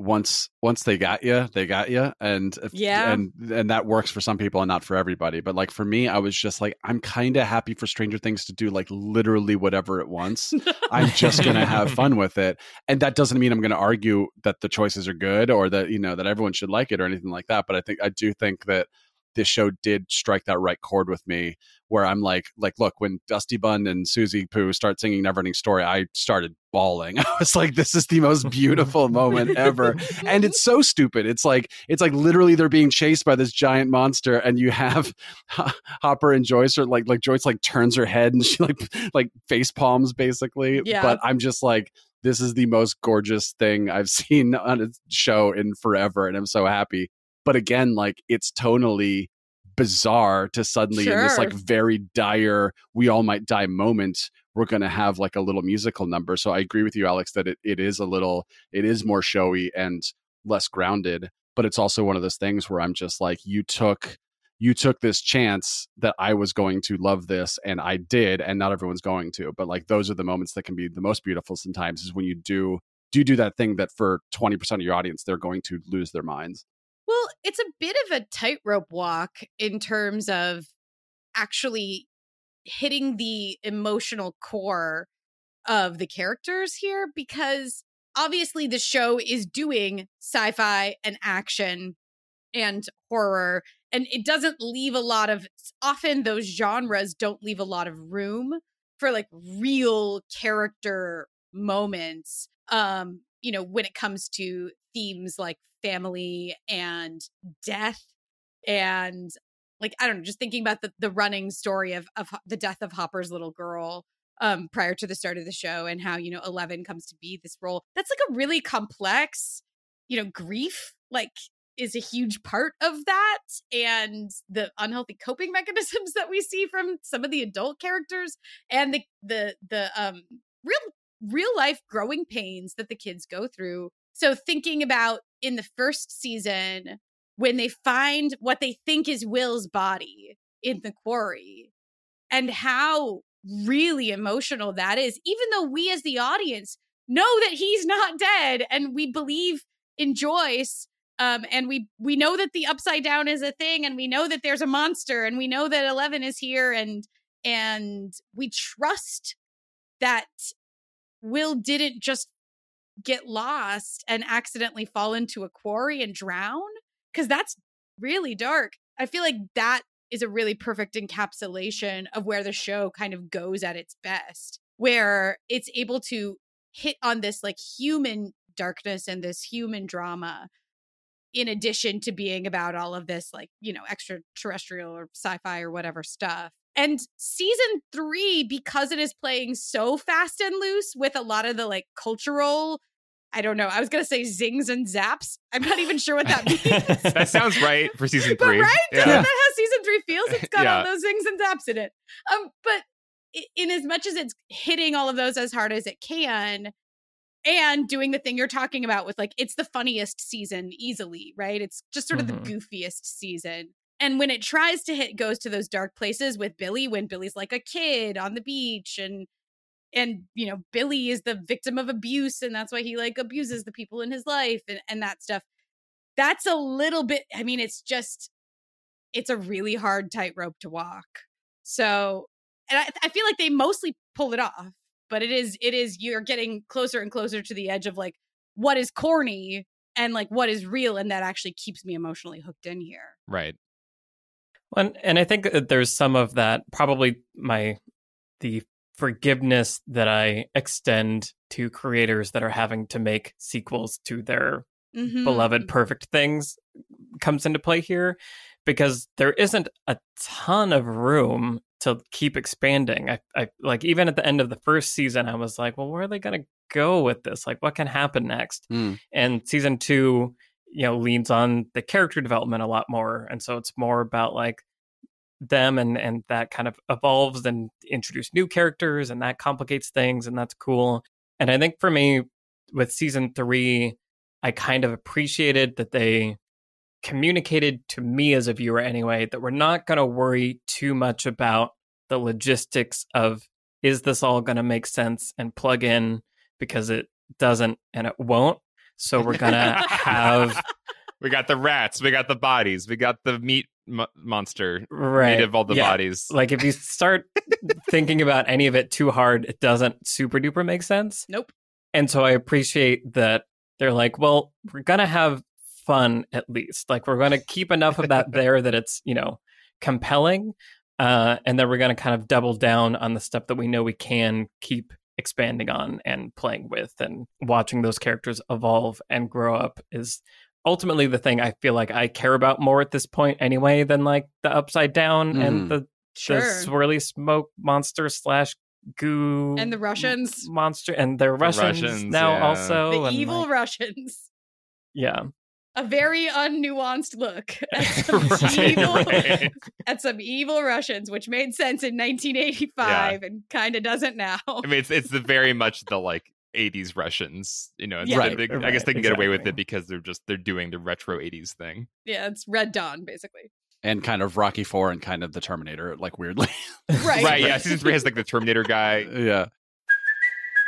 [0.04, 3.12] once once they got you, they got you, and if, Yeah.
[3.12, 5.42] and and that works for some people and not for everybody.
[5.42, 8.46] But like for me, I was just like, I'm kind of happy for Stranger Things
[8.46, 10.54] to do like literally whatever it wants.
[10.92, 14.62] I'm just gonna have fun with it, and that doesn't mean I'm gonna argue that
[14.62, 17.32] the choices are good or that you know that everyone should like it or anything
[17.32, 17.66] like that.
[17.68, 18.88] But I think I do think that
[19.36, 21.56] this show did strike that right chord with me
[21.94, 25.84] where I'm like, like, look, when Dusty Bun and Suzie Poo start singing Neverending Story,
[25.84, 27.20] I started bawling.
[27.20, 29.96] I was like, this is the most beautiful moment ever.
[30.26, 31.28] And it's so stupid.
[31.28, 35.14] It's like, it's like literally they're being chased by this giant monster, and you have
[36.02, 38.80] Hopper and Joyce are like, like Joyce like turns her head and she like,
[39.14, 40.82] like face palms basically.
[40.86, 41.04] Yeah.
[41.04, 41.92] But I'm just like,
[42.24, 46.48] this is the most gorgeous thing I've seen on a show in forever, and I'm
[46.48, 47.12] so happy.
[47.46, 49.28] But again, like it's tonally
[49.76, 54.82] bizarre to suddenly in this like very dire we all might die moment we're going
[54.82, 56.38] to have like a little musical number.
[56.38, 59.22] So i agree with you alex that it, it is a little it is more
[59.22, 60.04] showy and
[60.46, 64.18] less grounded but it's also one of those things where i'm just like you took
[64.60, 68.60] you took this chance that i was going to love this and i did and
[68.60, 69.52] not everyone's going to.
[69.58, 72.26] But like those are the moments that can be the most beautiful sometimes is when
[72.26, 72.80] you do
[73.12, 76.24] do do that thing that for 20% of your audience they're going to lose their
[76.24, 76.66] minds
[77.44, 80.66] It's a bit of a tightrope walk in terms of
[81.36, 82.08] actually
[82.64, 85.08] hitting the emotional core
[85.68, 87.84] of the characters here because
[88.16, 91.96] obviously the show is doing sci-fi and action
[92.54, 95.48] and horror and it doesn't leave a lot of
[95.82, 98.54] often those genres don't leave a lot of room
[98.98, 99.28] for like
[99.60, 107.22] real character moments um you know when it comes to themes like family and
[107.66, 108.02] death
[108.68, 109.32] and
[109.80, 112.82] like i don't know just thinking about the, the running story of of the death
[112.82, 114.06] of hopper's little girl
[114.42, 117.16] um prior to the start of the show and how you know 11 comes to
[117.22, 117.84] be this role.
[117.96, 119.64] That's like a really complex
[120.08, 121.32] you know grief like
[121.76, 123.40] is a huge part of that
[123.72, 128.38] and the unhealthy coping mechanisms that we see from some of the adult characters
[128.70, 130.24] and the the the um
[130.64, 130.78] real
[131.22, 136.22] real life growing pains that the kids go through so thinking about in the first
[136.22, 137.00] season
[137.36, 141.72] when they find what they think is Will's body in the quarry
[142.32, 143.22] and how
[143.66, 148.64] really emotional that is even though we as the audience know that he's not dead
[148.72, 149.64] and we believe
[149.98, 150.88] in Joyce
[151.20, 154.28] um, and we we know that the upside down is a thing and we know
[154.28, 157.08] that there's a monster and we know that 11 is here and
[157.44, 159.36] and we trust
[160.00, 160.26] that
[161.22, 162.28] Will didn't just
[163.02, 166.62] get lost and accidentally fall into a quarry and drown
[167.12, 167.56] because that's
[168.00, 168.74] really dark.
[169.00, 169.82] I feel like that
[170.12, 174.60] is a really perfect encapsulation of where the show kind of goes at its best,
[174.78, 176.38] where it's able to
[176.72, 180.48] hit on this like human darkness and this human drama
[181.34, 185.72] in addition to being about all of this like you know extraterrestrial or sci-fi or
[185.72, 191.22] whatever stuff and season three because it is playing so fast and loose with a
[191.22, 192.80] lot of the like cultural
[193.36, 193.66] I don't know.
[193.68, 195.40] I was gonna say zings and zaps.
[195.52, 196.62] I'm not even sure what that means.
[197.14, 198.60] that sounds right for season but three.
[198.62, 198.78] right?
[198.92, 199.00] Yeah.
[199.00, 200.30] Isn't that how season three feels?
[200.34, 200.78] It's got Yeah.
[200.78, 201.92] all those zings and zaps in it.
[202.32, 202.84] Um, but
[203.56, 206.74] in as much as it's hitting all of those as hard as it can,
[207.44, 211.60] and doing the thing you're talking about with like it's the funniest season easily, right?
[211.60, 212.44] It's just sort of Mhm.
[212.46, 213.70] the goofiest season.
[214.00, 217.36] And when it tries to hit goes to those dark places with Billy when Billy's
[217.36, 219.28] like a kid on the beach and
[219.94, 223.64] and you know Billy is the victim of abuse and that's why he like abuses
[223.64, 225.44] the people in his life and and that stuff.
[226.18, 228.30] That's a little bit I mean it's just
[229.14, 231.06] it's a really hard tightrope to walk.
[231.64, 232.28] So
[232.70, 234.72] and I, I feel like they mostly pull it off,
[235.10, 238.16] but it is it is you're getting closer and closer to the edge of like
[238.56, 239.66] what is corny
[239.96, 243.16] and like what is real and that actually keeps me emotionally hooked in here.
[243.28, 243.56] Right.
[244.76, 247.78] And and I think that there's some of that probably my
[248.40, 248.64] the
[248.96, 254.66] forgiveness that I extend to creators that are having to make sequels to their
[254.96, 255.24] Mhm.
[255.24, 256.56] beloved perfect things
[257.20, 258.18] comes into play here
[258.66, 263.10] because there isn't a ton of room to keep expanding.
[263.10, 265.90] I, I like even at the end of the first season, I was like, well,
[265.90, 267.46] where are they going to go with this?
[267.48, 268.66] Like, what can happen next?
[268.70, 268.94] Hmm.
[269.12, 270.36] And season two,
[270.74, 274.34] you know, leans on the character development a lot more, and so it's more about
[274.34, 274.64] like
[275.50, 280.28] them and and that kind of evolves and introduce new characters and that complicates things
[280.28, 281.04] and that's cool.
[281.40, 282.22] And i think for me
[282.74, 283.96] with season three
[284.42, 286.38] i kind of appreciated that they
[287.04, 291.26] communicated to me as a viewer anyway that we're not going to worry too much
[291.26, 291.72] about
[292.10, 293.42] the logistics of
[293.82, 295.34] is this all going to make sense?
[295.38, 296.22] and plug in
[296.60, 297.08] because it
[297.38, 298.60] doesn't and it won't
[298.98, 300.62] so we're going to have
[301.22, 302.02] We got the rats.
[302.02, 302.88] We got the bodies.
[302.88, 305.90] We got the meat mo- monster right made of all the yeah.
[305.90, 306.28] bodies.
[306.32, 307.26] like if you start
[307.90, 311.52] thinking about any of it too hard it doesn't super duper make sense Nope.
[311.94, 313.44] and so i appreciate that
[313.80, 315.44] they're like well we're gonna have
[315.86, 319.40] fun at least like we're gonna keep enough of that there that it's you know
[319.82, 320.54] compelling
[321.00, 323.84] uh and then we're gonna kind of double down on the stuff that we know
[323.84, 329.56] we can keep expanding on and playing with and watching those characters evolve and grow
[329.56, 330.22] up is
[330.66, 334.04] ultimately the thing i feel like i care about more at this point anyway than
[334.04, 335.46] like the upside down Mhm.
[335.48, 336.40] and the Sure.
[336.40, 338.56] the swirly smoke monster slash
[338.98, 340.48] goo And the Russians.
[340.48, 342.48] monster and they're Russians, Russians, now yeah.
[342.48, 344.30] also the evil like, Russians.
[344.94, 345.24] yeah
[345.76, 349.52] A very unnuanced look at some, Right, evil, right.
[349.88, 354.38] at some evil Russians, which made sense in 1985 and kind of doesn't now.
[354.48, 357.72] I mean, it's it's the very much the like '80s Russians.
[357.78, 358.18] You know, Yeah.
[358.18, 360.70] Right, they- I guess they can get away with it because they're just they're doing
[360.70, 361.88] the retro '80s thing.
[362.06, 363.52] yeah, it's Red Dawn, basically.
[363.82, 366.48] and kind of Rocky Four and kind of the Terminator, like weirdly.
[367.04, 367.24] Right.
[367.24, 367.42] Right?
[367.42, 367.58] Yeah.
[367.58, 369.00] Season three has like the Terminator guy.
[369.12, 369.48] yeah.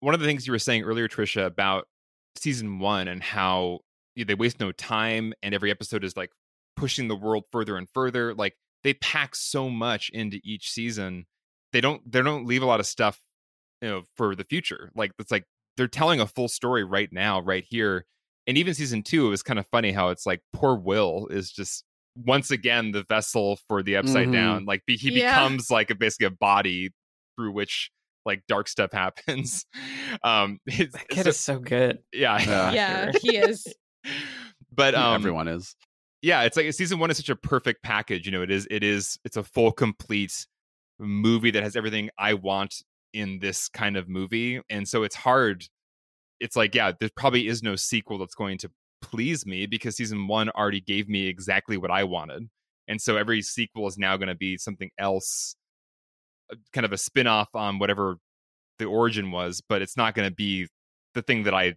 [0.00, 1.86] One of the things you were saying earlier, Trisha, about
[2.36, 3.80] season one and how
[4.16, 6.30] they waste no time and every episode is like
[6.76, 8.34] pushing the world further and further.
[8.34, 11.26] Like they pack so much into each season.
[11.72, 13.20] They don't they don't leave a lot of stuff,
[13.82, 14.90] you know, for the future.
[14.94, 15.44] Like it's like
[15.76, 18.06] they're telling a full story right now, right here.
[18.46, 21.50] And even season two, it was kind of funny how it's like poor Will is
[21.50, 21.84] just
[22.24, 24.32] once again the vessel for the upside Mhm.
[24.32, 24.64] down.
[24.66, 25.34] Like he Yeah.
[25.34, 26.90] becomes like a basically a body
[27.36, 27.90] through which
[28.26, 29.64] like dark stuff happens.
[30.22, 32.00] Um, it's, That kid just- is so good.
[32.12, 32.72] yeah, Yeah.
[32.72, 33.66] Yeah, he is.
[34.74, 35.74] but um, Everyone is.
[36.22, 38.82] yeah it's like season one is such a perfect package you know it is it
[38.84, 40.46] is it's a full complete
[40.98, 42.74] movie that has everything i want
[43.12, 45.64] in this kind of movie and so it's hard
[46.40, 48.70] it's like yeah there probably is no sequel that's going to
[49.02, 52.48] please me because season one already gave me exactly what i wanted
[52.88, 55.56] and so every sequel is now going to be something else
[56.72, 58.16] kind of a spin-off on whatever
[58.78, 60.66] the origin was but it's not going to be
[61.14, 61.74] the thing that i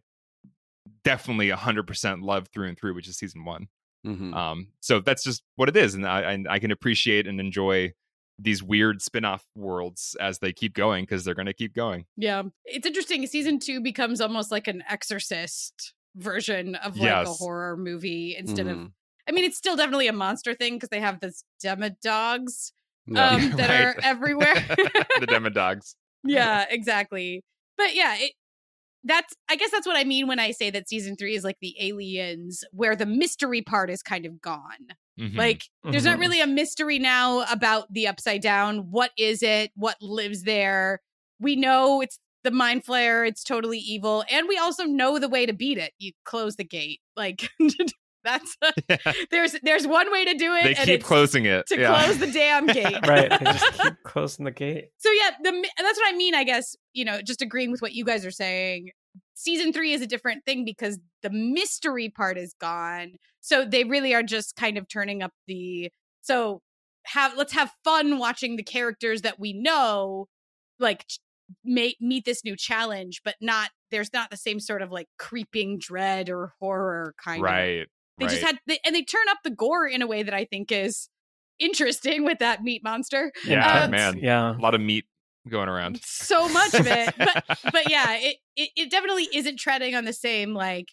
[1.03, 3.67] definitely 100% love through and through which is season one
[4.05, 4.33] Mhm.
[4.33, 7.91] um, so that's just what it is, and I, I I can appreciate and enjoy
[8.37, 12.05] these weird spin-off worlds as they keep going because they're going to keep going.
[12.15, 12.43] Yeah.
[12.63, 13.27] It's interesting.
[13.27, 18.77] Season two becomes almost like an exorcist version of like a horror movie instead of
[18.77, 18.91] Mhm.
[19.27, 22.71] I mean, it's still definitely a monster thing because they have this demodogs
[23.07, 23.27] Yeah.
[23.29, 24.53] um, that are everywhere.
[25.19, 25.95] the Demodogs.
[26.23, 27.43] yeah, exactly.
[27.77, 28.33] But yeah, it,
[29.03, 31.57] that's I guess that's what I mean when I say that season three is like
[31.61, 34.87] the aliens, where the mystery part is kind of gone.
[35.19, 35.35] Mhm.
[35.37, 36.21] Like, there's not Mhm.
[36.21, 38.91] really a mystery now about the upside down.
[38.91, 39.71] What is it?
[39.75, 41.01] What lives there?
[41.39, 43.27] We know it's the mind flayer.
[43.27, 45.93] It's totally evil, and we also know the way to beat it.
[45.97, 46.99] You close the gate.
[47.15, 47.49] Like
[48.23, 48.57] that's
[49.31, 50.63] there's there's one way to do it.
[50.63, 51.65] they and keep closing it.
[51.67, 52.03] to yeah.
[52.03, 53.07] close the damn gate.
[53.07, 53.29] Right.
[53.29, 54.89] They just keep closing the gate.
[54.97, 56.35] So yeah, the that's what I mean.
[56.35, 58.91] I guess you know, just agreeing with what you guys are saying.
[59.33, 63.13] Season three is a different thing because the mystery part is gone.
[63.41, 65.89] So they really are just kind of turning up the
[66.21, 66.61] so
[67.05, 70.27] have let's have fun watching the characters that we know,
[70.79, 71.19] like ch-
[71.63, 75.79] may, meet this new challenge, but not there's not the same sort of like creeping
[75.79, 77.87] dread or horror kind of right.
[78.19, 78.31] They right.
[78.31, 80.71] just had they, and they turn up the gore in a way that I think
[80.71, 81.09] is
[81.59, 83.31] interesting with that meat monster.
[83.45, 84.55] yeah, um, man, Yeah.
[84.55, 85.05] a lot of meat
[85.49, 85.99] going around.
[86.03, 90.13] So much of it, but but yeah, it, it it definitely isn't treading on the
[90.13, 90.87] same like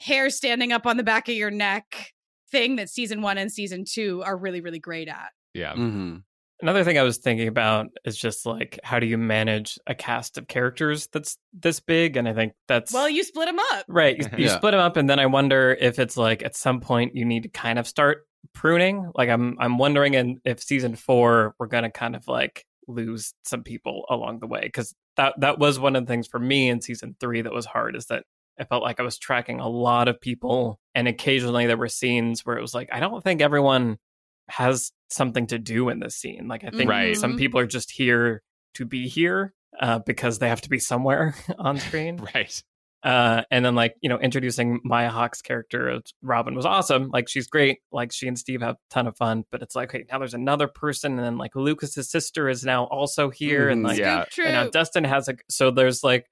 [0.00, 2.12] hair standing up on the back of your neck
[2.50, 5.30] thing that season one and season two are really really great at.
[5.54, 6.22] yeah, Mhm.
[6.60, 10.38] Another thing I was thinking about is just like how do you manage a cast
[10.38, 12.16] of characters that's this big?
[12.16, 13.84] And I think that's Well, you split them up.
[13.88, 14.18] right.
[14.18, 14.56] You, you Yeah.
[14.56, 17.44] split them up, and then I wonder if it's like at some point you need
[17.44, 19.10] to kind of start pruning.
[19.14, 23.62] Like I'm I'm wondering, and if season four we're gonna kind of like lose some
[23.62, 26.80] people along the way because that that was one of the things for me in
[26.80, 28.24] season three that was hard is that
[28.58, 32.44] I felt like I was tracking a lot of people, and occasionally there were scenes
[32.44, 33.98] where it was like I don't think everyone
[34.48, 36.48] has something to do in this scene.
[36.48, 37.16] Like I think Right.
[37.16, 37.38] some Mhm.
[37.38, 38.42] people are just here
[38.74, 42.16] to be here uh, because they have to be somewhere on screen.
[42.34, 42.62] right.
[43.04, 47.10] Uh, and then like you know introducing Maya Hawke's character as Robin was awesome.
[47.10, 47.78] Like she's great.
[47.92, 49.44] Like she and Steve have a ton of fun.
[49.52, 52.84] But it's like, okay, now there's another person, and then like Lucas's sister is now
[52.86, 53.88] also here, and Mhm.
[53.88, 54.24] like Yeah.
[54.30, 54.46] True.
[54.46, 55.36] and now Dustin has a.
[55.48, 56.26] So there's like,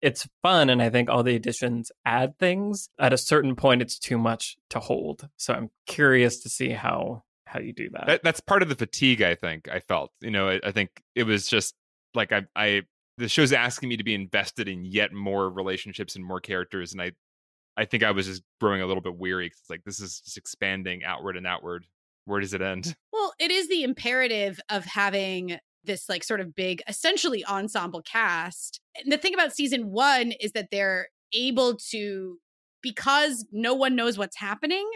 [0.00, 2.88] it's fun, and I think all the additions add things.
[2.98, 5.28] At a certain point, it's too much to hold.
[5.36, 7.24] So I'm curious to see how
[7.56, 8.06] how you do that.
[8.06, 9.22] That, that's part of the fatigue.
[9.22, 10.10] I think I felt.
[10.20, 11.74] You know, I, I think it was just
[12.14, 12.82] like I, I
[13.18, 17.00] the show's asking me to be invested in yet more relationships and more characters, and
[17.00, 17.12] I,
[17.76, 19.48] I think I was just growing a little bit weary.
[19.50, 21.86] 'cause it's like this is just expanding outward and outward.
[22.26, 22.94] Where does it end?
[23.12, 28.78] Well, it is the imperative of having this like sort of big, essentially ensemble cast.
[29.02, 32.38] And the thing about season one is that they're able to,
[32.82, 34.86] because no one knows what's happening,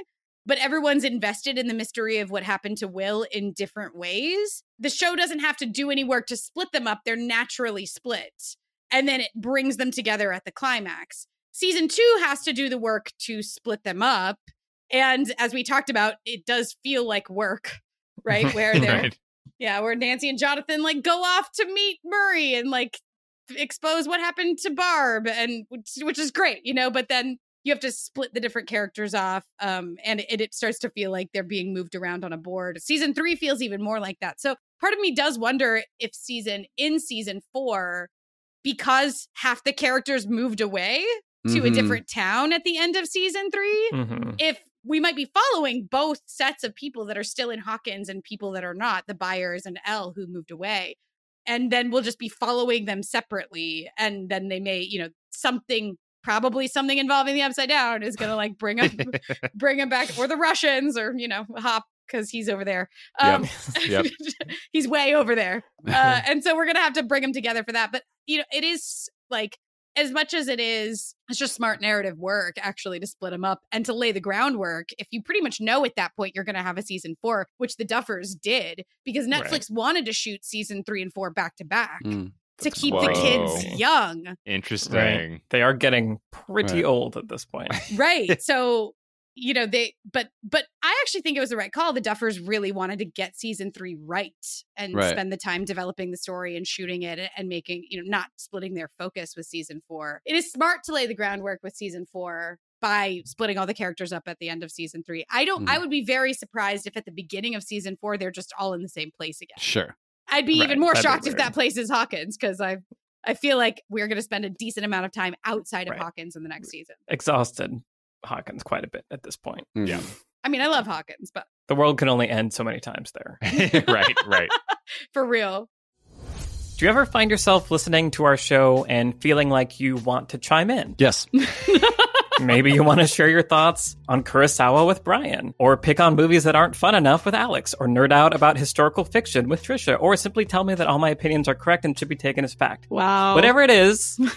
[0.51, 4.65] but everyone's invested in the mystery of what happened to Will in different ways.
[4.81, 8.57] The show doesn't have to do any work to split them up, they're naturally split.
[8.91, 11.29] And then it brings them together at the climax.
[11.53, 14.41] Season two has to do the work to split them up.
[14.91, 17.79] And as we talked about, it does feel like work,
[18.25, 18.53] right?
[18.53, 19.19] Where they're right.
[19.61, 22.99] yeah, where Nancy and Jonathan like go off to meet Murray and like
[23.57, 27.73] expose what happened to Barb and which, which is great, you know, but then you
[27.73, 31.29] have to split the different characters off um and it, it starts to feel like
[31.33, 32.81] they're being moved around on a board.
[32.83, 34.41] Season 3 feels even more like that.
[34.41, 38.09] So part of me does wonder if season in season 4
[38.63, 41.05] because half the characters moved away
[41.49, 41.75] to a Mhm.
[41.75, 44.35] different town at the end of season 3 Mhm.
[44.39, 48.23] if we might be following both sets of people that are still in Hawkins and
[48.25, 50.97] people that are not, the Byers and El who moved away.
[51.47, 53.91] And then we'll just be following them separately.
[53.99, 58.37] And then they may, you know, something probably something involving the upside down is gonna
[58.37, 58.99] like bring him
[59.55, 62.89] bring him back or the Russians or, you know, hop because he's over there.
[63.21, 63.47] Um
[63.87, 64.07] Yep.
[64.73, 65.63] he's way over there.
[65.89, 67.91] Uh, and so we're gonna have to bring him together for that.
[67.91, 69.57] But you know, it is like
[69.97, 73.61] as much as it is, it's just smart narrative work actually to split them up
[73.73, 74.91] and to lay the groundwork.
[74.99, 77.49] If you pretty much know at that point you're going to have a season four,
[77.59, 79.71] which the Duffers did, because Netflix Right.
[79.71, 82.33] wanted to shoot season three and four back to back Mm.
[82.61, 83.07] To keep Whoa.
[83.07, 84.37] the kids young.
[84.47, 85.41] Interesting.
[85.51, 86.85] They are getting pretty Right.
[86.85, 87.71] old at this point.
[87.97, 88.95] right so
[89.37, 92.47] you know they but but i actually think it was the right call the duffers
[92.47, 94.35] really wanted to get season three right
[94.77, 95.11] and Right.
[95.11, 98.75] spend the time developing the story and shooting it and making you know not splitting
[98.75, 102.59] their focus with season four it is smart to lay the groundwork with season four
[102.83, 105.77] by splitting all the characters up at the end of season three i don't i
[105.77, 105.81] Mhm.
[105.83, 108.83] would be very surprised if at the beginning of season four they're just all in
[108.83, 109.97] the same place again Sure.
[110.31, 112.79] I'd be Right, even more that'd shocked if that place is hawkins because i
[113.23, 116.01] I feel like we're going to spend a decent amount of time outside of Right.
[116.01, 116.97] Hawkins in the next season.
[117.07, 117.71] Exhausted
[118.25, 119.67] Hawkins quite a bit at this point.
[119.77, 119.89] Mm.
[119.89, 120.01] Yeah.
[120.43, 123.39] I mean, I love Hawkins, but The world can only end so many times there.
[123.87, 124.49] right, right.
[125.13, 125.69] for real.
[126.79, 130.39] Do you ever find yourself listening to our show and feeling like you want to
[130.39, 130.95] chime in?
[130.97, 131.27] Yes.
[132.41, 136.45] Maybe you want to share your thoughts on Kurosawa with Brian, or pick on movies
[136.45, 140.17] that aren't fun enough with Alex, or nerd out about historical fiction with Trisha, or
[140.17, 142.87] simply tell me that all my opinions are correct and should be taken as fact.
[142.91, 143.35] Wow.
[143.35, 144.29] Whatever it is, you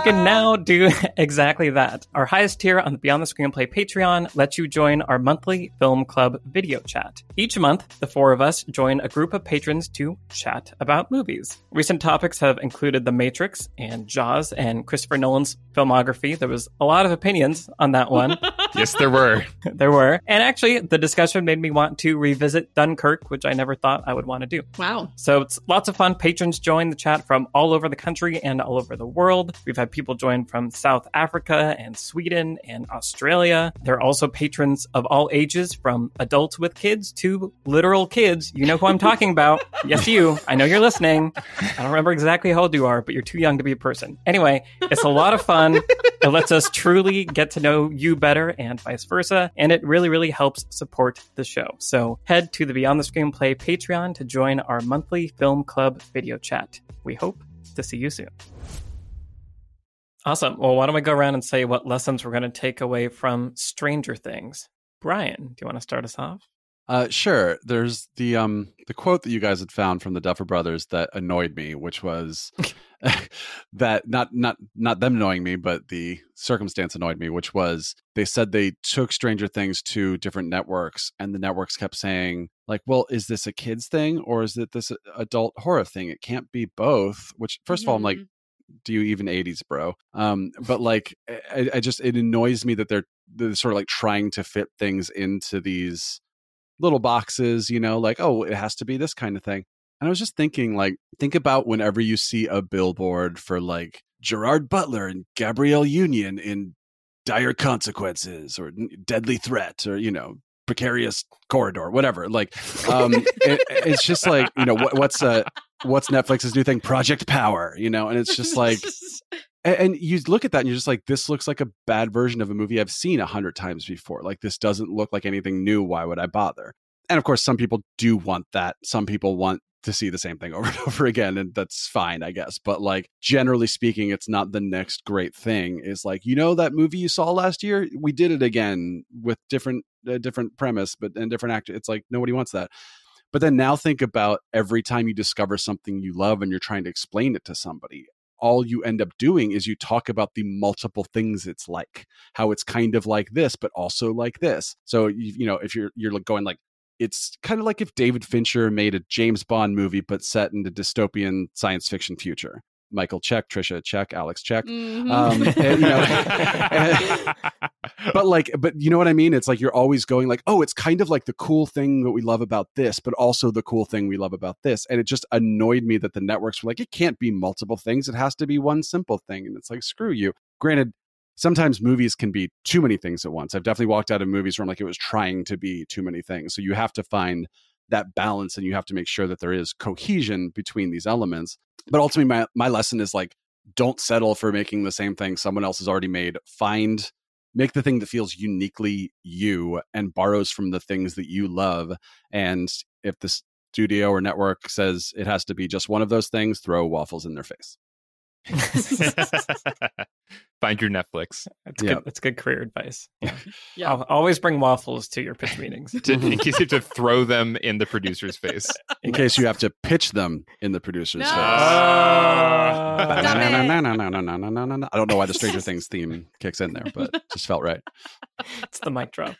[0.00, 2.06] can now do exactly that.
[2.14, 6.04] Our highest tier on the Beyond the Screenplay Patreon lets you join our monthly film
[6.04, 7.22] club video chat.
[7.36, 11.58] Each month, the four of us join a group of patrons to chat about movies.
[11.70, 16.21] Recent topics have included The Matrix and Jaws and Christopher Nolan's filmography.
[16.22, 18.38] There was a lot of opinions on that one.
[18.74, 19.44] yes, there were.
[19.64, 20.20] there were.
[20.26, 24.14] And actually, the discussion made me want to revisit Dunkirk, which I never thought I
[24.14, 24.62] would want to do.
[24.78, 25.10] wow.
[25.16, 26.14] So it's lots of fun.
[26.14, 29.56] Patrons join the chat from all over the country and all over the world.
[29.66, 33.72] We've had people join from South Africa and Sweden and Australia.
[33.82, 38.52] There are also patrons of all ages, from adults with kids to literal kids.
[38.54, 39.64] You know who I'm talking about.
[39.84, 40.38] yes, you.
[40.48, 41.32] I know you're listening.
[41.60, 43.76] I don't remember exactly how old you are, but you're too young to be a
[43.76, 44.18] person.
[44.26, 45.80] Anyway, it's a lot of fun.
[46.22, 49.50] It lets us truly get to know you better and vice versa.
[49.56, 51.74] And it really, really helps support the show.
[51.78, 56.38] So head to the Beyond the Screenplay Patreon to join our monthly film club video
[56.38, 56.80] chat.
[57.04, 57.42] We hope
[57.74, 58.28] to see you soon.
[60.24, 60.56] Awesome.
[60.58, 63.08] Well, why don't we go around and say what lessons we're going to take away
[63.08, 64.68] from Stranger Things?
[65.00, 66.42] Brian, do you want to start us off?
[66.88, 67.58] Uh, sure.
[67.62, 71.10] There's the um the quote that you guys had found from the Duffer Brothers that
[71.14, 72.52] annoyed me, which was
[73.72, 78.24] that not not not them annoying me, but the circumstance annoyed me, which was they
[78.24, 83.06] said they took Stranger Things to different networks, and the networks kept saying like, "Well,
[83.10, 86.08] is this a kids thing or is it this adult horror thing?
[86.08, 88.18] It can't be both." Which, first of all, I'm like,
[88.84, 92.88] do you even 80s bro um but like I, I just it annoys me that
[92.88, 93.04] they're
[93.34, 96.20] they're sort of like trying to fit things into these
[96.82, 99.64] little boxes you know like oh it has to be this kind of thing.
[100.00, 104.02] And i was just thinking like think about whenever you see a billboard for like
[104.20, 106.74] gerard butler and gabrielle union in
[107.24, 108.72] dire consequences or
[109.04, 110.34] deadly threat or you know
[110.66, 112.56] precarious corridor whatever like
[112.88, 113.12] um
[113.42, 115.42] it, it's just like you know what, what's uh
[115.84, 116.80] what's netflix's new thing?
[116.80, 118.78] Project power you know and it's just like
[119.64, 122.12] and, and you look at that and you're just like this looks like a bad
[122.12, 124.22] version of a movie i've seen a hundred times before.
[124.22, 125.82] Like this doesn't look like anything new.
[125.82, 126.74] Why would i bother?
[127.08, 128.76] And of course some people do want that.
[128.84, 132.22] Some people want to see the same thing over and over again and that's fine
[132.22, 132.58] i guess.
[132.58, 135.80] But like generally speaking it's not the next great thing.
[135.82, 137.88] Is like you know that movie you saw last year?
[137.98, 139.84] We did it again with different
[140.20, 141.74] different premise but and different actor.
[141.74, 142.70] It's like nobody wants that.
[143.32, 146.84] But then now think about every time you discover something you love and you're trying
[146.84, 148.06] to explain it to somebody
[148.42, 152.50] all you end up doing is you talk about the multiple things it's like how
[152.50, 155.90] it's kind of like this but also like this so you, you know if you're
[155.94, 156.58] you're going like
[156.98, 160.62] it's kind of like if David Fincher made a James Bond movie but set in
[160.62, 162.62] the dystopian science fiction future.
[162.92, 164.64] Michael check, Trisha check, Alex check.
[164.66, 165.10] Mhm.
[165.10, 167.32] Um, and, you know,
[168.12, 169.34] but like, but you know what I mean?
[169.34, 172.10] It's like you're always going like, oh, it's kind of like the cool thing that
[172.10, 174.86] we love about this, but also the cool thing we love about this.
[174.86, 178.08] And it just annoyed me that the networks were like, it can't be multiple things.
[178.08, 179.46] It has to be one simple thing.
[179.46, 180.32] And it's like, screw you.
[180.60, 180.92] Granted,
[181.36, 183.54] sometimes movies can be too many things at once.
[183.54, 186.02] I've definitely walked out of movies where I'm like, it was trying to be too
[186.02, 186.54] many things.
[186.54, 187.48] So you have to find
[187.92, 191.56] that balance and you have to make sure that there is cohesion between these elements.
[191.90, 193.36] But ultimately, my, my lesson is like,
[193.76, 196.36] don't settle for making the same thing someone else has already made.
[196.44, 197.10] Find,
[197.54, 201.92] make the thing that feels uniquely you and borrows from the things that you love.
[202.32, 202.68] And
[203.04, 203.40] if the
[203.72, 207.24] studio or network says it has to be just one of those things, throw waffles
[207.24, 207.76] in their face.
[210.62, 211.46] find your Netflix.
[211.66, 211.94] That's yeah.
[211.94, 212.04] good.
[212.06, 213.08] That's good career advice.
[213.20, 213.36] Yeah,
[213.76, 213.92] yeah.
[213.92, 217.24] I'll always bring waffles to your pitch meetings to, in case you have to throw
[217.24, 218.70] them in the producer's face.
[219.02, 221.26] In case you have to pitch them in the producer's no.
[221.26, 221.34] face.
[221.34, 222.96] Ah.
[223.00, 227.80] I don't know why the Stranger Things theme kicks in there, but just felt right.
[228.62, 229.34] It's the mic drop.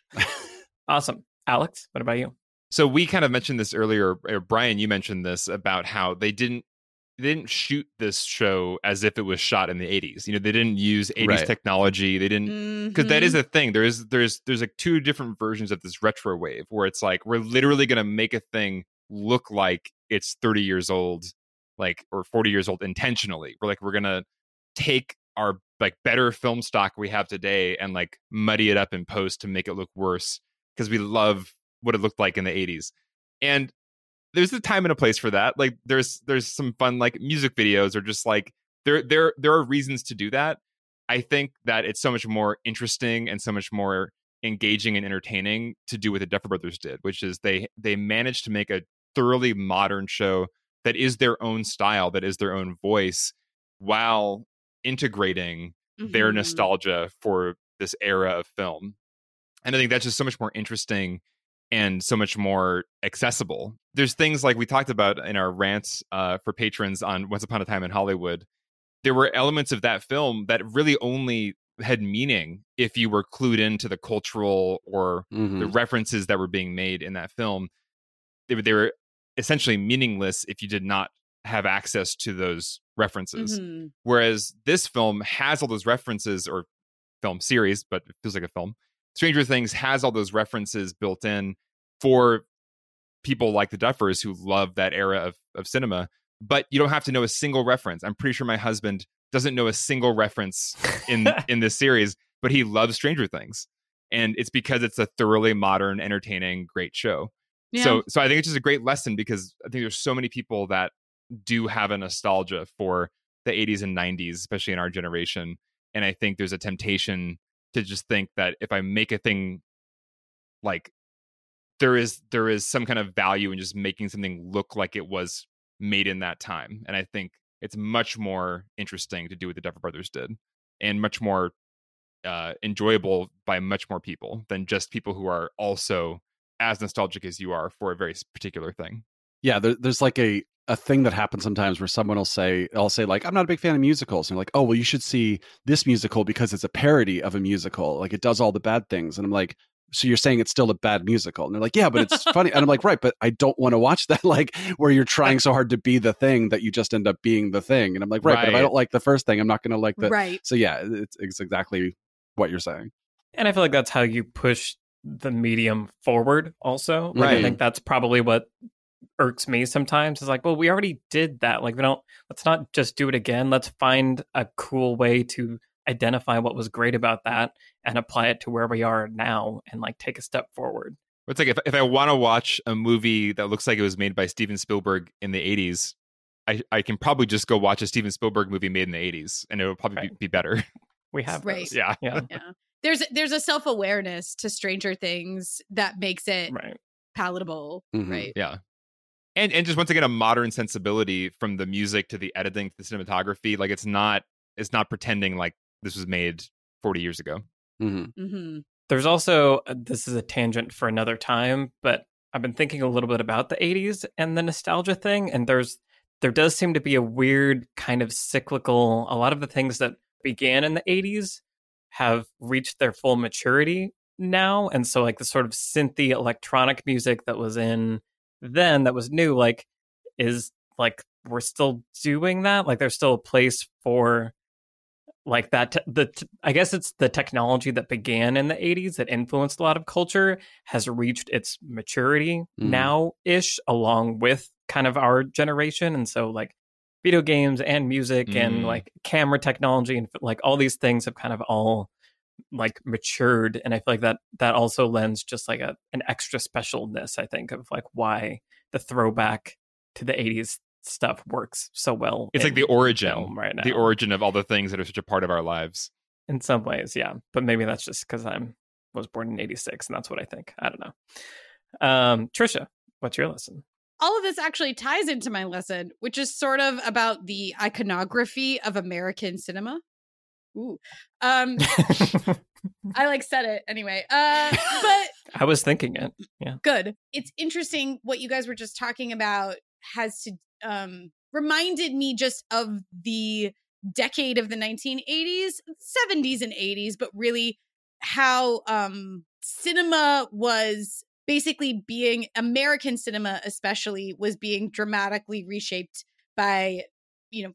[0.88, 1.86] awesome, Alex.
[1.92, 2.34] What about you?
[2.72, 4.16] So we kind of mentioned this earlier.
[4.48, 6.64] Brian, you mentioned this about how they didn't
[7.22, 10.26] they didn't shoot this show as if it was shot in the 80s.
[10.26, 11.46] You know, they didn't use 80s Right.
[11.46, 12.18] technology.
[12.18, 13.40] They didn't because that is mm-hmm.
[13.40, 13.72] a thing.
[13.72, 17.24] There is there's there's like two different versions of this retro wave where it's like
[17.24, 21.24] we're literally going to make a thing look like it's 30 years old,
[21.78, 23.56] like or 40 years old intentionally.
[23.60, 24.24] We're like we're going to
[24.74, 29.04] take our like better film stock we have today and like muddy it up in
[29.04, 30.40] post to make it look worse
[30.76, 32.92] because we love what it looked like in the 80s.
[33.40, 33.72] And
[34.34, 35.58] there's a time and a place for that.
[35.58, 38.52] Like there's there's some fun like music videos or just like
[38.84, 40.58] there there there are reasons to do that.
[41.08, 44.12] I think that it's so much more interesting and so much more
[44.42, 48.44] engaging and entertaining to do what the Duffer Brothers did, which is they they managed
[48.44, 48.82] to make a
[49.14, 50.46] thoroughly modern show
[50.84, 53.32] that is their own style, that is their own voice,
[53.78, 54.46] while
[54.84, 56.36] integrating their Mhm.
[56.36, 58.94] nostalgia for this era of film.
[59.64, 61.20] And I think that's just so much more interesting
[61.72, 63.74] and so much more accessible.
[63.94, 67.60] There's things like we talked about in our rants uh, for patrons on Once Upon
[67.60, 68.44] a Time in Hollywood.
[69.02, 73.58] There were elements of that film that really only had meaning if you were clued
[73.58, 75.58] into the cultural or Mhm.
[75.60, 77.68] the references that were being made in that film.
[78.48, 78.92] They were, they were
[79.38, 81.10] essentially meaningless if you did not
[81.44, 83.58] have access to those references.
[83.58, 83.92] Mhm.
[84.04, 86.66] Whereas this film has all those references, or
[87.22, 88.74] film series, but it feels like a film.
[89.14, 91.54] Stranger Things has all those references built in
[92.00, 92.42] for
[93.22, 96.08] people like the Duffers who love that era of, of cinema.
[96.40, 98.02] But you don't have to know a single reference.
[98.02, 100.74] I'm pretty sure my husband doesn't know a single reference
[101.08, 103.68] in in this series, but he loves Stranger Things,
[104.10, 107.30] and it's because it's a thoroughly modern, entertaining, great show.
[107.70, 107.84] Yeah.
[107.84, 110.28] So, so I think it's just a great lesson because I think there's so many
[110.28, 110.92] people that
[111.44, 113.10] do have a nostalgia for
[113.44, 115.56] the 80s and 90s, especially in our generation.
[115.94, 117.38] And I think there's a temptation
[117.74, 119.62] to just think that if I make a thing
[120.62, 120.92] like
[121.80, 125.06] there is there is some kind of value in just making something look like it
[125.08, 125.46] was
[125.80, 126.84] made in that time.
[126.86, 130.36] And I think it's much more interesting to do what the Duffer Brothers did,
[130.80, 131.52] and much more
[132.24, 136.20] uh, enjoyable by much more people than just people who are also
[136.60, 139.02] as nostalgic as you are for a very particular thing.
[139.42, 142.88] Yeah, there, there's like a a thing that happens sometimes where someone will say, I'll
[142.88, 144.84] say like, I'm not a big fan of musicals, and they're like, oh well, you
[144.84, 148.52] should see this musical because it's a parody of a musical, like it does all
[148.52, 149.56] the bad things, and I'm like.
[149.94, 151.44] So you're saying it's still a bad musical?
[151.44, 152.50] And they're like, yeah, but it's funny.
[152.50, 154.24] And I'm like, right, but I don't want to watch that.
[154.24, 157.16] Like where you're trying so hard to be the thing that you just end up
[157.20, 157.94] being the thing.
[157.94, 159.72] And I'm like, right, but if I don't like the first thing, I'm not going
[159.72, 160.08] to like the.
[160.08, 160.40] right.
[160.44, 161.94] So yeah, it's, it's exactly
[162.36, 162.90] what you're saying.
[163.34, 167.12] And I feel like that's how you push the medium forward also.
[167.14, 168.44] Like, I think that's probably what
[169.18, 171.62] irks me sometimes is like, well, we already did that.
[171.62, 172.00] Like we don't
[172.30, 173.50] let's not just do it again.
[173.50, 177.52] Let's find a cool way to identify what was great about that
[177.84, 180.96] and apply it to where we are now and like take a step forward.
[181.28, 183.96] It's like if if I want to watch a movie that looks like it was
[183.98, 185.94] made by Steven Spielberg in the 80s,
[186.48, 189.44] I, I can probably just go watch a Steven Spielberg movie made in the 80s
[189.50, 190.10] and it would probably Right.
[190.10, 190.64] be, be better.
[191.12, 191.60] We have Right.
[191.60, 191.74] those.
[191.74, 191.94] yeah.
[192.02, 192.20] Yeah.
[192.30, 192.38] Yeah.
[192.82, 196.76] There's there's a self awareness to Stranger Things that makes it Right.
[197.14, 198.10] palatable, Mhm.
[198.10, 198.32] right?
[198.34, 198.56] Yeah.
[199.34, 202.76] And and just once again a modern sensibility from the music to the editing to
[202.78, 203.58] the cinematography.
[203.58, 204.24] Like it's not
[204.56, 206.44] it's not pretending like this was made
[206.82, 207.40] 40 years ago.
[207.80, 208.12] Mhm.
[208.18, 208.58] Mm-hmm.
[208.88, 212.88] There's also uh, this is a tangent for another time, but I've been thinking a
[212.88, 215.78] little bit about the 80s and the nostalgia thing and there's
[216.20, 219.78] there does seem to be a weird kind of cyclical a lot of the things
[219.78, 221.40] that began in the 80s
[221.90, 227.24] have reached their full maturity now and so like the sort of synthy electronic music
[227.26, 228.00] that was in
[228.42, 229.64] then that was new like
[230.18, 234.32] is like we're still doing that like there's still a place for
[235.24, 238.96] like that te- the t- i guess it's the technology that began in the 80s
[238.96, 242.70] that influenced a lot of culture has reached its maturity Mm.
[242.70, 246.50] now ish along with kind of our generation and so like
[247.04, 248.64] video games and music and Mm.
[248.64, 251.88] like camera technology and like all these things have kind of all
[252.50, 256.38] like matured and i feel like that that also lends just like a an extra
[256.38, 258.40] specialness i think of like why
[258.72, 259.56] the throwback
[259.94, 264.10] to the 80s stuff works so well It's like the origin, right now the origin
[264.12, 265.90] of all the things that are such a part of our lives.
[266.28, 268.54] in some ways yeah but maybe that's just because i'm
[268.94, 272.66] was born in 86 and that's what i think i don't know um trisha
[273.00, 273.62] what's your lesson
[274.00, 278.60] all of this actually ties into my lesson, which is sort of about the iconography
[278.60, 279.78] of American cinema.
[280.56, 280.78] Ooh.
[281.20, 281.56] Um,
[282.94, 284.04] I like said it anyway.
[284.10, 284.50] Uh,
[284.82, 286.12] but I was thinking it.
[286.40, 286.56] Yeah.
[286.62, 286.96] good.
[287.12, 289.56] It's interesting what you guys were just talking about
[289.94, 290.32] has to
[290.64, 292.68] um reminded me just of
[293.02, 293.52] the
[293.90, 297.58] decade of the 1980s, 70s and 80s, but really
[298.00, 306.04] how um cinema was basically being American cinema especially was being dramatically reshaped
[306.36, 306.82] by
[307.30, 307.52] you know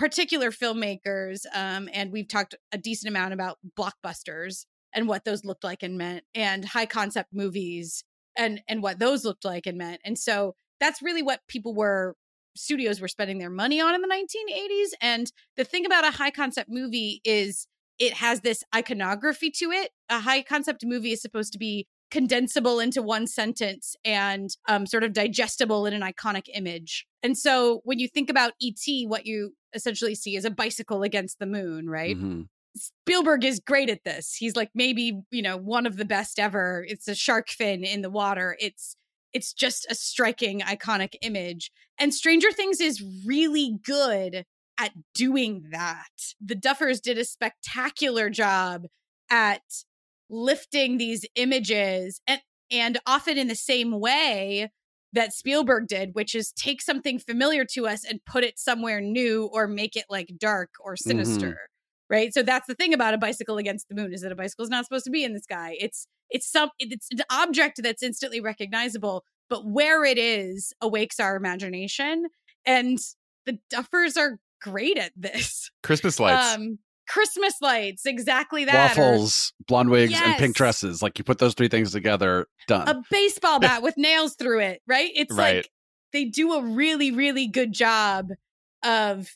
[0.00, 5.62] particular filmmakers um and we've talked a decent amount about blockbusters and what those looked
[5.62, 8.02] like and meant and high concept movies
[8.34, 12.16] and and what those looked like and meant and so that's really what people were
[12.56, 16.30] studios were spending their money on in the 1980s and the thing about a high
[16.30, 17.66] concept movie is
[17.98, 19.90] it has this iconography to it.
[20.08, 25.04] A high concept movie is supposed to be condensable into one sentence and um, sort
[25.04, 28.74] of digestible in an iconic image and so when you think about et
[29.06, 32.48] what you essentially see is a bicycle against the moon right Mhm.
[32.76, 34.34] Spielberg is great at this.
[34.34, 36.86] He's like maybe, you know, one of the best ever.
[36.88, 38.56] It's a shark fin in the water.
[38.60, 38.96] It's
[39.32, 41.70] it's just a striking iconic image.
[41.98, 44.44] And Stranger Things is really good
[44.78, 46.34] at doing that.
[46.40, 48.86] The Duffers did a spectacular job
[49.30, 49.62] at
[50.28, 52.40] lifting these images and
[52.70, 54.70] and often in the same way
[55.12, 59.50] that Spielberg did, which is take something familiar to us and put it somewhere new
[59.52, 61.58] or make it like dark or sinister
[62.10, 62.34] right?
[62.34, 64.68] So that's the thing about a bicycle against the moon is that a bicycle is
[64.68, 65.76] not supposed to be in the sky.
[65.80, 71.36] It's it's some it's an object that's instantly recognizable but where it is awakes our
[71.36, 72.26] imagination
[72.64, 72.98] and
[73.46, 75.70] the duffers are great at this.
[75.82, 76.54] Christmas lights.
[76.54, 76.78] um
[77.10, 81.02] christmas lights exactly that or Waffles, blonde wigs, and pink dresses.
[81.02, 82.88] Like you put those three things together, done.
[82.88, 85.56] a baseball bat with nails through it right it's Right.
[85.56, 85.70] like
[86.12, 88.28] they do a really really good job
[88.84, 89.28] of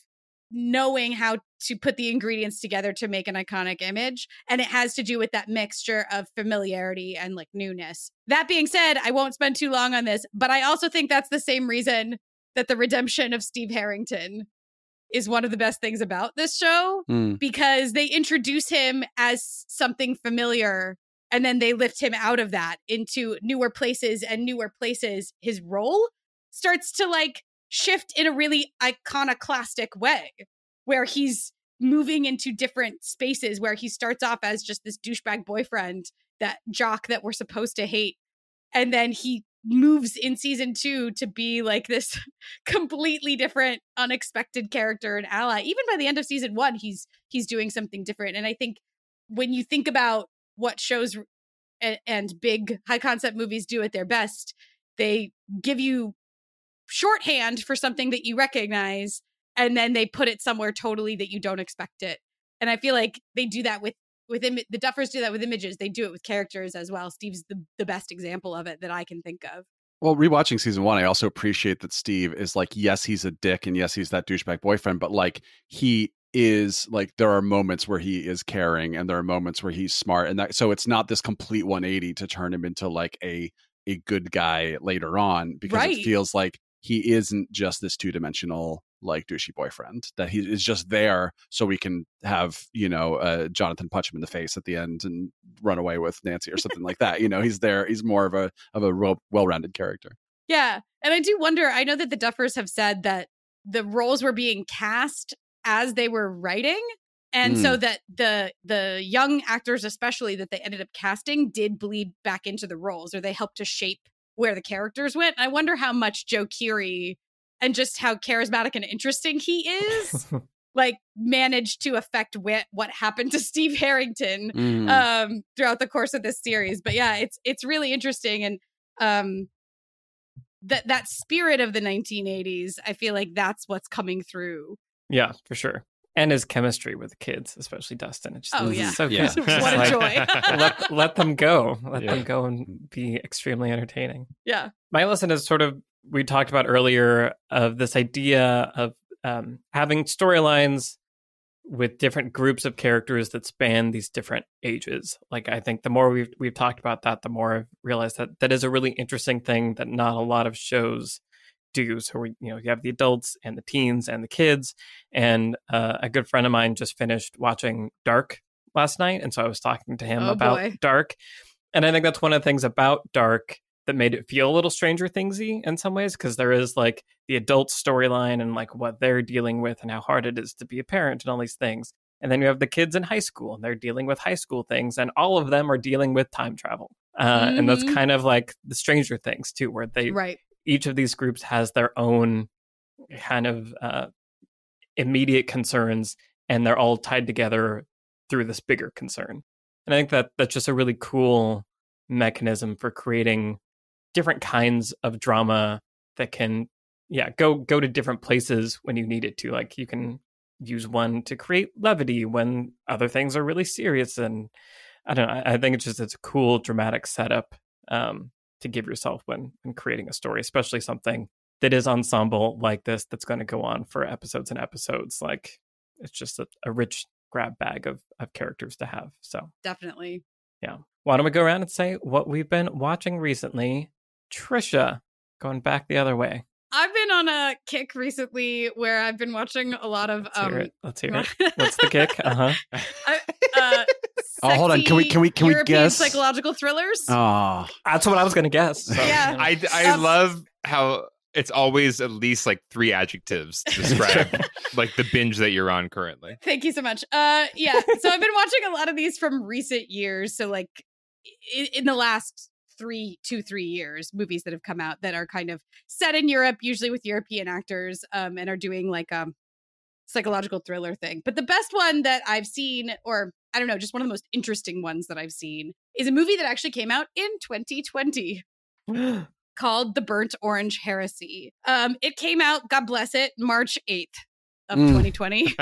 [0.51, 4.93] knowing how to put the ingredients together to make an iconic image and it has
[4.93, 9.33] to do with that mixture of familiarity and like newness that being said i won't
[9.33, 12.17] spend too long on this but i also think that's the same reason
[12.55, 14.45] that the redemption of steve harrington
[15.13, 17.39] is one of the best things about this show Mm.
[17.39, 20.97] because they introduce him as something familiar
[21.31, 25.61] and then they lift him out of that into newer places and newer places his
[25.61, 26.09] role
[26.51, 30.31] starts to like shift in a really iconoclastic way
[30.85, 36.05] where he's moving into different spaces where he starts off as just this douchebag boyfriend
[36.39, 38.15] that jock that we're supposed to hate
[38.73, 42.19] and then he moves in season 2 to be like this
[42.65, 45.61] completely different unexpected character and ally.
[45.61, 48.35] Even by the end of season 1 he's he's doing something different.
[48.35, 48.77] And i think
[49.27, 51.17] when you think about what shows
[51.81, 54.53] and, and big high concept movies do at their best
[54.97, 56.13] they give you
[56.87, 59.21] shorthand for something that you recognize
[59.57, 62.19] and then they put it somewhere totally that you don't expect it.
[62.61, 63.95] And i feel like they do that with
[64.29, 67.11] with Im- the duffers do that with images they do it with characters as well
[67.11, 69.65] steve's the, the best example of it that i can think of
[70.01, 73.65] Well, rewatching season one, I also appreciate that Steve is like, yes, he's a dick,
[73.65, 77.99] and yes, he's that douchebag boyfriend, but like he is like there are moments where
[77.99, 81.07] he is caring, and there are moments where he's smart, and that so it's not
[81.07, 83.51] this complete 180 to turn him into like a
[83.87, 85.95] a good guy later on because Right.
[85.97, 90.63] it feels like he isn't just this two dimensional like douchey boyfriend that he is
[90.63, 94.57] just there so we can have you know uh, Jonathan punch him in the face
[94.57, 95.31] at the end and
[95.61, 97.21] run away with Nancy or something like that.
[97.21, 97.85] You know, he's there.
[97.85, 98.93] He's more of a of a
[99.31, 100.11] well rounded character.
[100.47, 100.81] Yeah.
[101.03, 103.29] And I do wonder, I know that the Duffers have said that
[103.65, 105.33] the roles were being cast
[105.65, 106.81] as they were writing.
[107.33, 112.13] And so that the the young actors especially that they ended up casting did bleed
[112.23, 113.99] back into the roles or they helped to shape
[114.35, 115.35] where the characters went.
[115.37, 117.17] I wonder how much Joe Keery
[117.61, 120.27] and just how charismatic and interesting he is
[120.75, 124.89] like managed to affect what what happened to Steve Harrington Mm.
[124.89, 128.59] um throughout the course of this series but yeah it's it's really interesting and
[129.01, 129.47] um
[130.63, 134.77] that that spirit of the 1980s i feel like that's what's coming through
[135.09, 135.85] Yeah, for sure.
[136.17, 138.37] And his chemistry with the kids, especially Dustin.
[138.37, 138.89] It's just, Oh, yeah.
[138.91, 139.27] so Yeah.
[139.35, 139.45] good.
[139.61, 140.57] What Just a like, joy.
[140.57, 141.77] let, let them go.
[141.83, 142.11] Let Yeah.
[142.15, 144.27] them go and be extremely entertaining.
[144.45, 148.93] yeah my lesson is sort of we talked about earlier of this idea of
[149.23, 150.97] um, having storylines
[151.67, 155.17] with different groups of characters that span these different ages.
[155.31, 158.39] Like I think the more we've we've talked about that, the more I've realized that
[158.39, 161.21] that is a really interesting thing that not a lot of shows
[161.73, 161.99] do.
[161.99, 164.75] So we, you know, you have the adults and the teens and the kids.
[165.11, 168.39] And uh, a good friend of mine just finished watching Dark
[168.75, 170.75] last night, and so I was talking to him Oh, about boy.
[170.81, 171.15] Dark.
[171.73, 174.53] And I think that's one of the things about Dark that made it feel a
[174.53, 178.73] little Stranger Thingsy in some ways because there is like the adult storyline and like
[178.75, 181.37] what they're dealing with and how hard it is to be a parent and all
[181.37, 181.93] these things.
[182.21, 184.63] And then you have the kids in high school and they're dealing with high school
[184.63, 186.89] things, and all of them are dealing with time travel.
[187.17, 187.93] Uh, And that's Mhm.
[187.93, 190.39] kind of like the Stranger Things too, where they right.
[190.65, 192.49] each of these groups has their own
[193.19, 194.07] kind of uh,
[194.97, 196.15] immediate concerns,
[196.49, 197.85] and they're all tied together
[198.29, 199.43] through this bigger concern.
[199.85, 201.63] And I think that that's just a really cool
[202.09, 203.59] mechanism for creating
[204.15, 205.79] different kinds of drama
[206.17, 206.67] that can,
[207.09, 209.51] yeah, go go to different places when you need it to.
[209.51, 210.19] Like you can
[210.59, 214.49] use one to create levity when other things are really serious, and
[215.05, 215.43] I don't know.
[215.45, 217.53] I, think it's just it's a cool dramatic setup
[217.89, 221.27] um, to give yourself when when creating a story, especially something
[221.61, 225.19] that is ensemble like this that's going to go on for episodes and episodes.
[225.21, 225.59] Like
[225.99, 229.11] it's just a, a rich grab bag of of characters to have.
[229.21, 230.23] So Definitely.
[230.61, 233.91] yeah, why don't we go around and say what we've been watching recently?
[234.33, 235.01] Trisha,
[235.41, 236.43] going back the other way.
[236.71, 240.45] I've been on a kick recently where I've been watching a lot of Let's hear
[240.49, 240.73] um it.
[240.83, 241.27] Let's hear it.
[241.55, 242.19] What's the kick?
[242.23, 242.35] Uh
[242.73, 242.79] huh.
[243.57, 243.85] uh,
[244.43, 244.81] Oh, hold on.
[244.83, 245.95] Can we- can we- can we guess?
[245.95, 247.05] psychological thrillers?
[247.09, 248.85] Oh, That's what I was going to guess.
[248.85, 249.37] So, Yeah.
[249.39, 254.41] I, I Um, love how it's always at least like three adjectives to describe
[254.75, 256.37] like the binge that you're on currently.
[256.43, 257.03] Thank you so much.
[257.11, 257.73] Uh, yeah.
[257.99, 260.35] So I've been watching a lot of these from recent years.
[260.35, 260.69] So like
[261.55, 265.27] in, in the last three, two, three years, movies that have come out that are
[265.27, 269.27] kind of set in Europe, usually with European actors, um, and are doing like a
[270.07, 271.21] psychological thriller thing.
[271.25, 274.13] But the best one that I've seen, or I don't know, just one of the
[274.13, 278.43] most interesting ones that I've seen, is a movie that actually came out in 2020
[279.57, 281.53] called The Burnt Orange Heresy.
[281.67, 284.05] Um, it came out, God bless it, March 8th
[284.69, 284.87] of Mm.
[284.89, 285.55] 2020.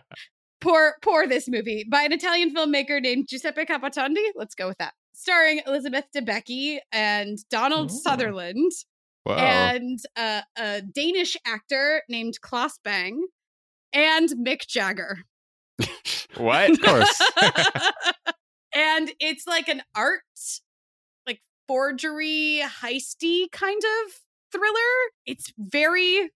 [0.60, 4.24] poor, poor this movie by an Italian filmmaker named Giuseppe Capotondi.
[4.34, 4.94] Let's go with that.
[5.14, 7.94] Starring Elizabeth Debicki and Donald Ooh.
[7.94, 8.72] Sutherland
[9.24, 9.34] Whoa.
[9.34, 13.26] and uh, a Danish actor named Claes Bang
[13.92, 15.18] and Mick Jagger.
[16.36, 16.70] what?
[16.70, 17.20] of course.
[18.74, 20.22] and it's like an art,
[21.26, 24.12] like forgery, heisty kind of
[24.50, 25.10] thriller.
[25.26, 26.30] It's very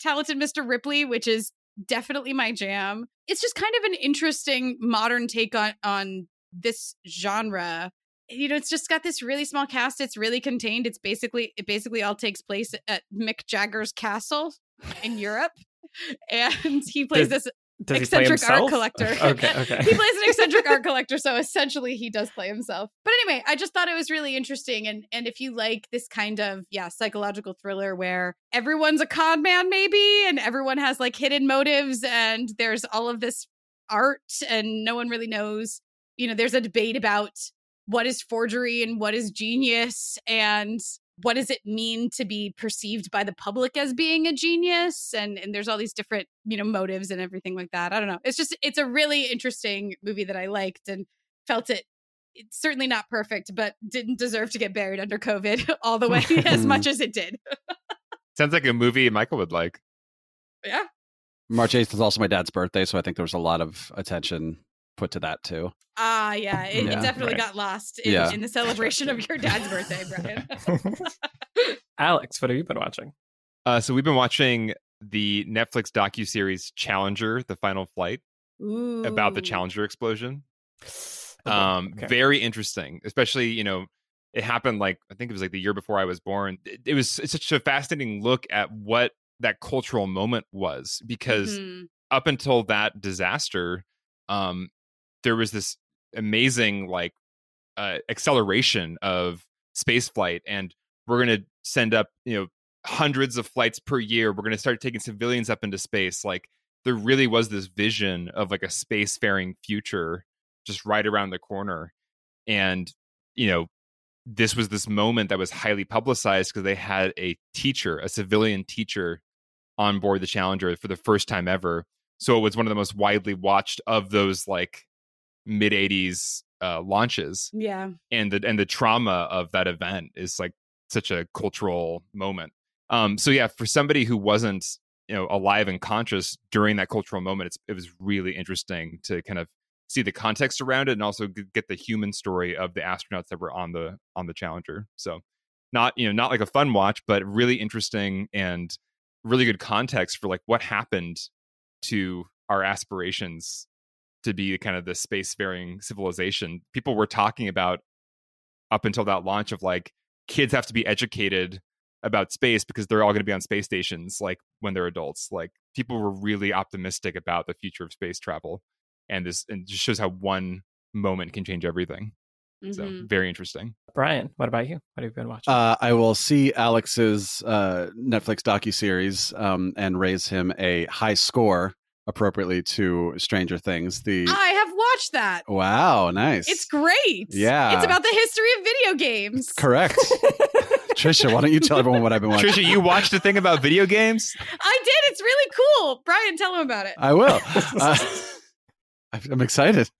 [0.00, 0.66] talented Mr.
[0.66, 1.52] Ripley, which is
[1.84, 3.06] definitely my jam.
[3.28, 7.90] It's just kind of an interesting modern take on on this genre.
[8.28, 10.00] You know, it's just got this really small cast.
[10.00, 10.86] It's really contained.
[10.86, 14.54] It's basically it basically all takes place at Mick Jagger's castle
[15.02, 15.52] in Europe.
[16.30, 17.52] And he plays Does- this
[17.82, 19.06] Does he play eccentric art collector.
[19.22, 19.76] okay, okay.
[19.82, 22.90] he plays an eccentric art collector, so essentially he does play himself.
[23.02, 26.06] But anyway, I just thought it was really interesting, and and if you like this
[26.06, 31.16] kind of yeah psychological thriller where everyone's a con man maybe, and everyone has like
[31.16, 33.46] hidden motives, and there's all of this
[33.88, 34.20] art,
[34.50, 35.80] and no one really knows.
[36.18, 37.30] You know, there's a debate about
[37.86, 40.80] what is forgery and what is genius, and
[41.22, 45.14] what does it mean to be perceived by the public as being a genius?
[45.14, 47.92] And and there's all these different you know motives and everything like that.
[47.92, 48.18] I don't know.
[48.24, 51.06] It's just it's a really interesting movie that i liked and
[51.46, 51.84] felt it
[52.34, 56.22] it's certainly not perfect but didn't deserve to get buried under covid all the way
[56.44, 57.38] as much as it did.
[58.36, 59.80] Sounds like a movie Michael would like.
[60.64, 60.84] yeah.
[61.48, 63.92] March 8th is also my dad's birthday, so I think there was a lot of
[63.94, 64.58] attention
[64.96, 65.70] put to that too.
[65.98, 67.38] ah yeah it, it definitely right.
[67.42, 68.30] got lost in, Yeah.
[68.30, 70.46] in the celebration of your dad's birthday brian
[71.98, 73.12] Alex, what have you been watching?
[73.64, 78.20] Uh, so we've been watching the Netflix docu series Challenger: The Final Flight
[78.60, 80.42] about the Challenger explosion.
[81.46, 82.06] Oh, um okay.
[82.08, 83.86] very interesting especially you know
[84.34, 86.80] it happened like i think it was like the year before i was born it,
[86.84, 91.86] it was it's such a fascinating look at what that cultural moment was because Mhm.
[92.10, 93.84] up until that disaster
[94.28, 94.68] um
[95.26, 95.76] there was this
[96.14, 97.12] amazing like
[97.76, 100.72] uh, acceleration of space flight and
[101.08, 102.46] we're going to send up you know
[102.86, 104.32] hundreds of flights per year.
[104.32, 106.24] We're going to start taking civilians up into space.
[106.24, 106.48] Like
[106.84, 110.24] there really was this vision of like a spacefaring future
[110.64, 111.92] just right around the corner.
[112.46, 112.90] And
[113.34, 113.66] you know
[114.24, 118.62] this was this moment that was highly publicized because they had a teacher a civilian
[118.62, 119.20] teacher
[119.76, 121.84] on board the challenger for the first time ever.
[122.18, 124.85] So it was one of the most widely watched of those like
[125.46, 127.90] mid 80s uh, launches yeah.
[128.10, 130.52] and the and the trauma of that event is like
[130.90, 132.52] such a cultural moment.
[132.90, 134.64] Um so yeah for somebody who wasn't
[135.08, 139.22] you know alive and conscious during that cultural moment it's, it was really interesting to
[139.22, 139.46] kind of
[139.88, 143.40] see the context around it and also get the human story of the astronauts that
[143.40, 144.86] were on the on the challenger.
[144.96, 145.20] So
[145.72, 148.76] not you know not like a fun watch but really interesting and
[149.24, 151.18] really good context for like what happened
[151.82, 153.66] to our aspirations
[154.26, 157.80] to be kind of the space faring civilization people were talking about
[158.70, 159.92] up until that launch of like
[160.28, 161.60] kids have to be educated
[162.02, 165.28] about space because they're all going to be on space stations like when they're adults
[165.32, 168.60] like people were really optimistic about the future of space travel
[169.08, 170.62] and this and just shows how one
[170.94, 172.12] moment can change everything.
[172.72, 173.08] So Mhm.
[173.08, 173.74] very interesting.
[173.94, 174.80] Brian, what about you?
[174.94, 175.52] What have you been watching?
[175.52, 181.14] Uh, I will see Alex's uh, Netflix docu series um, and raise him a high
[181.14, 181.74] score
[182.06, 184.02] appropriately to Stranger Things.
[184.02, 185.42] The I have watched that.
[185.48, 186.48] wow, nice.
[186.48, 187.26] It's great.
[187.30, 187.74] Yeah.
[187.76, 189.52] It's about the history of video games.
[189.52, 189.96] correct.
[190.96, 192.50] Trisha, why don't you tell everyone what I've been watching?
[192.50, 194.34] Trisha, you watched a thing about video games?
[194.40, 195.12] I did.
[195.12, 195.50] It's really
[195.80, 196.02] cool.
[196.04, 196.94] Brian, tell him about it.
[196.96, 197.40] I will.
[197.78, 197.98] Uh,
[199.30, 199.90] I'm excited.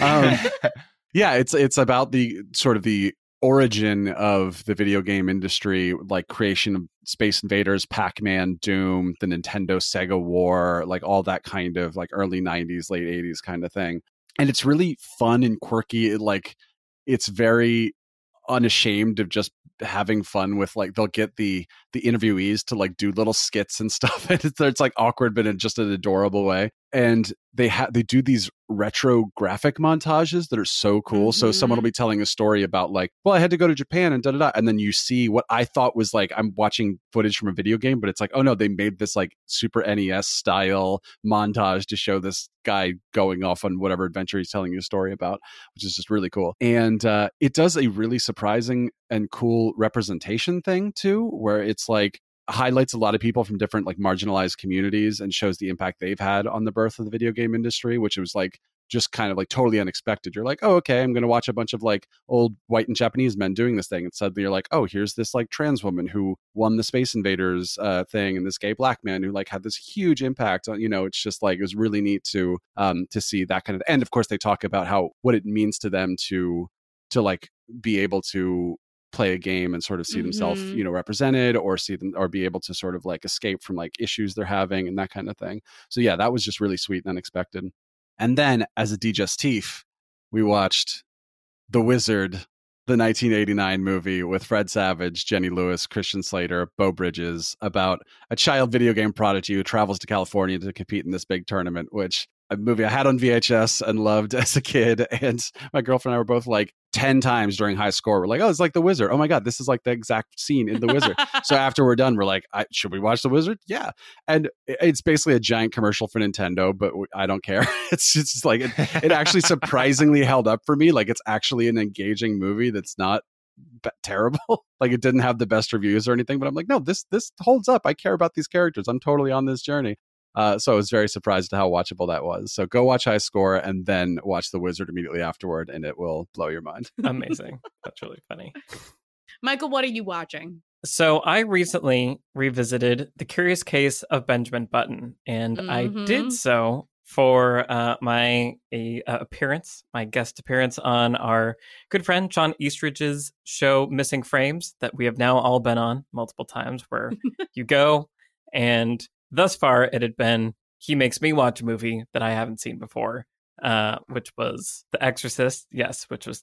[0.00, 0.34] Um,
[1.14, 6.28] yeah, it's it's about the sort of the origin of the video game industry, like
[6.28, 11.96] creation of Space Invaders, Pac-Man, Doom, the Nintendo Sega War, like all that kind of
[11.96, 14.00] like early 90s, late 80s kind of thing.
[14.38, 16.12] And it's really fun and quirky.
[16.12, 16.56] It, like
[17.06, 17.94] it's very
[18.48, 23.10] unashamed of just having fun with like they'll get the the interviewees to like do
[23.12, 26.70] little skits and stuff and it's, it's like awkward but in just an adorable way
[26.92, 31.76] and they have they do these retro graphic montages that are so cool so someone
[31.76, 34.22] will be telling a story about like well i had to go to japan and
[34.22, 37.36] da da da and then you see what i thought was like i'm watching footage
[37.36, 40.26] from a video game but it's like oh no they made this like super nes
[40.26, 44.82] style montage to show this guy going off on whatever adventure he's telling you a
[44.82, 45.40] story about
[45.74, 46.56] which is just really cool.
[46.60, 52.20] And uh, it does a really surprising and cool representation thing too, where it's like
[52.50, 56.18] highlights a lot of people from different like marginalized communities and shows the impact they've
[56.18, 58.58] had on the birth of the video game industry, which was like
[58.88, 60.34] just kind of like totally unexpected.
[60.34, 62.96] You're like, oh, okay, I'm going to watch a bunch of like old white and
[62.96, 64.04] Japanese men doing this thing.
[64.04, 67.78] And suddenly you're like, oh, here's this like trans woman who won the Space Invaders
[67.80, 70.90] uh, thing and this gay black man who like had this huge impact on, you
[70.90, 73.82] know, it's just like, it was really neat to, um, to see that kind of,
[73.88, 76.68] and of course they talk about how, what it means to them to,
[77.10, 77.48] to like
[77.80, 78.76] be able to
[79.12, 80.76] play a game and sort of see themselves Mhm.
[80.76, 83.76] you know represented or see them or be able to sort of like escape from
[83.76, 86.76] like issues they're having and that kind of thing so yeah that was just really
[86.76, 87.64] sweet and unexpected
[88.18, 89.82] and then as a digestif
[90.30, 91.04] we watched
[91.68, 92.46] the wizard
[92.88, 98.72] the 1989 movie with Fred Savage, Jenny Lewis, Christian Slater, Beau Bridges about a child
[98.72, 102.56] video game prodigy who travels to California to compete in this big tournament, which a
[102.56, 105.06] movie I had on VHS and loved as a kid.
[105.22, 105.40] And
[105.72, 108.20] my girlfriend and I were both like 10 times during high score.
[108.20, 109.10] We're like, oh, it's like The Wizard.
[109.10, 111.16] Oh my God, this is like the exact scene in The Wizard.
[111.44, 113.58] so after we're done, we're like, I, should we watch The Wizard?
[113.66, 113.90] Yeah.
[114.28, 117.66] And it's basically a giant commercial for Nintendo, but I don't care.
[117.92, 118.70] It's just like, it,
[119.04, 120.92] it actually surprisingly held up for me.
[120.92, 123.22] Like it's actually an engaging movie that's not
[124.02, 124.64] terrible.
[124.80, 127.32] like it didn't have the best reviews or anything, but I'm like, no, this this
[127.40, 127.82] holds up.
[127.84, 128.88] I care about these characters.
[128.88, 129.96] I'm totally on this journey.
[130.34, 132.52] Uh, so I was very surprised at how watchable that was.
[132.52, 136.28] So go watch High Score and then watch The Wizard immediately afterward, and it will
[136.34, 136.90] blow your mind.
[137.04, 137.60] Amazing.
[137.84, 138.52] That's really funny.
[139.42, 140.62] Michael, what are you watching?
[140.84, 146.06] So I recently revisited The Curious Case of Benjamin Button, and I Mhm.
[146.06, 151.56] did so for uh, my a, uh, appearance, my guest appearance on our
[151.90, 156.46] good friend John Eastridge's show Missing Frames that we have now all been on multiple
[156.46, 157.12] times, where
[157.54, 158.08] you go
[158.52, 162.60] and thus far it had been he makes me watch a movie that I haven't
[162.60, 163.24] seen before,
[163.62, 166.42] uh, which was The Exorcist, yes, which was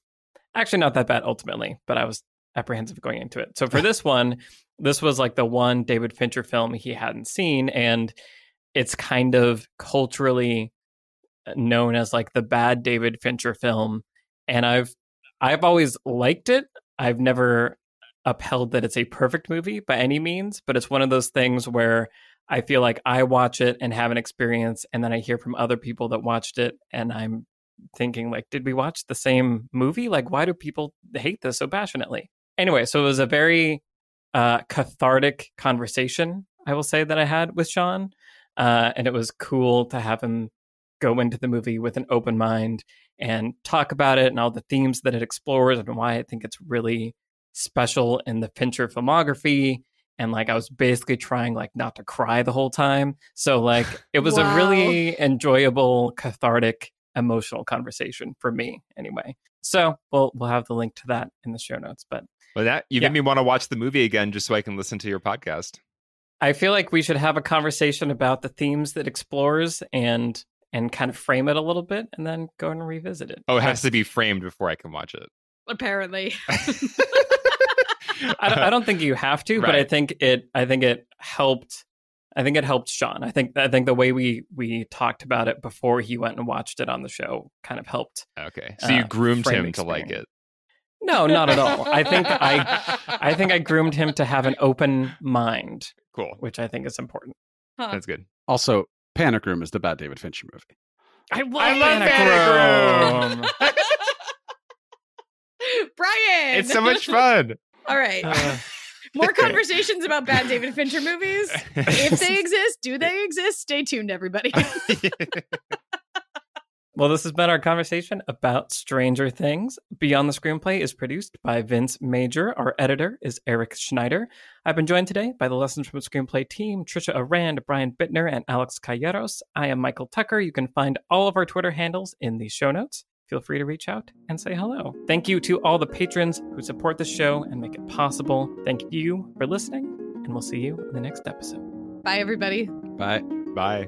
[0.55, 2.23] actually not that bad ultimately, but I was
[2.55, 3.57] apprehensive going into it.
[3.57, 4.37] So for this one,
[4.79, 8.13] this was like the one David Fincher film he hadn't seen, and
[8.73, 10.71] it's kind of culturally
[11.55, 14.03] known as like the bad David Fincher film.
[14.47, 14.93] And I've
[15.41, 16.65] I've always liked it.
[16.97, 17.77] I've never
[18.25, 21.67] upheld that it's a perfect movie by any means, but it's one of those things
[21.67, 22.09] where
[22.49, 25.55] I feel like I watch it and have an experience, and then I hear from
[25.55, 27.45] other people that watched it, and I'm
[27.95, 30.09] thinking like, did we watch the same movie?
[30.09, 32.29] Like, why do people hate this so passionately?
[32.57, 33.81] Anyway, so it was a very
[34.33, 38.09] uh, cathartic conversation, I will say, that I had with Sean.
[38.57, 40.49] Uh, and it was cool to have him
[40.99, 42.83] go into the movie with an open mind
[43.17, 46.43] and talk about it and all the themes that it explores and why I think
[46.43, 47.15] it's really
[47.53, 49.83] special in the Fincher filmography.
[50.19, 53.15] And like I was basically trying like not to cry the whole time.
[53.35, 59.35] So like it was a really enjoyable, cathartic, emotional conversation for me anyway.
[59.61, 62.05] So we'll we'll have the link to that in the show notes.
[62.09, 62.25] But
[62.55, 63.07] Well, that you Yeah.
[63.07, 65.19] made me want to watch the movie again just so I can listen to your
[65.21, 65.79] podcast.
[66.41, 70.91] I feel like we should have a conversation about the themes that explores and and
[70.91, 73.43] kind of frame it a little bit and then go and revisit it.
[73.47, 75.27] Oh, it has to be framed before I can watch it.
[75.67, 76.33] Apparently.
[78.39, 80.49] I, don't- I don't think you have to, but I think it.
[80.53, 81.85] I think it helped.
[82.35, 83.23] I think it helped Sean.
[83.23, 83.57] I think.
[83.57, 86.89] I think the way we we talked about it before he went and watched it
[86.89, 88.25] on the show kind of helped.
[88.37, 90.25] Okay, so you Uh, groomed frame him to like it.
[91.01, 91.87] No, not at all.
[91.87, 92.97] I think I.
[93.07, 96.35] I think I groomed him to have an open mind, cool.
[96.39, 97.35] which I think is important.
[97.79, 97.89] Huh.
[97.91, 98.25] That's good.
[98.47, 98.85] Also,
[99.15, 100.77] Panic Room is the bad David Fincher movie.
[101.31, 103.59] I love, I love Panic Panic Room.
[105.97, 106.59] Brian.
[106.59, 107.55] It's so much fun.
[107.87, 108.23] All right.
[108.23, 108.57] Uh,
[109.15, 111.51] More conversations about bad David Fincher movies.
[111.75, 113.59] If they exist, do they exist?
[113.59, 114.51] Stay tuned, everybody.
[116.99, 119.79] Well, this has been our conversation about Stranger Things.
[119.99, 122.53] Beyond the Screenplay is produced by Vince Major.
[122.59, 124.27] Our editor is Eric Schneider.
[124.65, 128.43] I've been joined today by the Lessons from Screenplay team, Trisha Arand, Brian Bittner, and
[128.49, 129.41] Alex Calleros.
[129.55, 130.41] I am Michael Tucker.
[130.41, 133.05] You can find all of our Twitter handles in the show notes.
[133.29, 134.95] Feel free to reach out and say hello.
[135.07, 138.49] Thank you to all the patrons who support the show and make it possible.
[138.65, 139.85] Thank you for listening,
[140.23, 142.03] and we'll see you in the next episode.
[142.03, 142.65] Bye, everybody.
[142.65, 143.21] Bye.
[143.55, 143.87] Bye.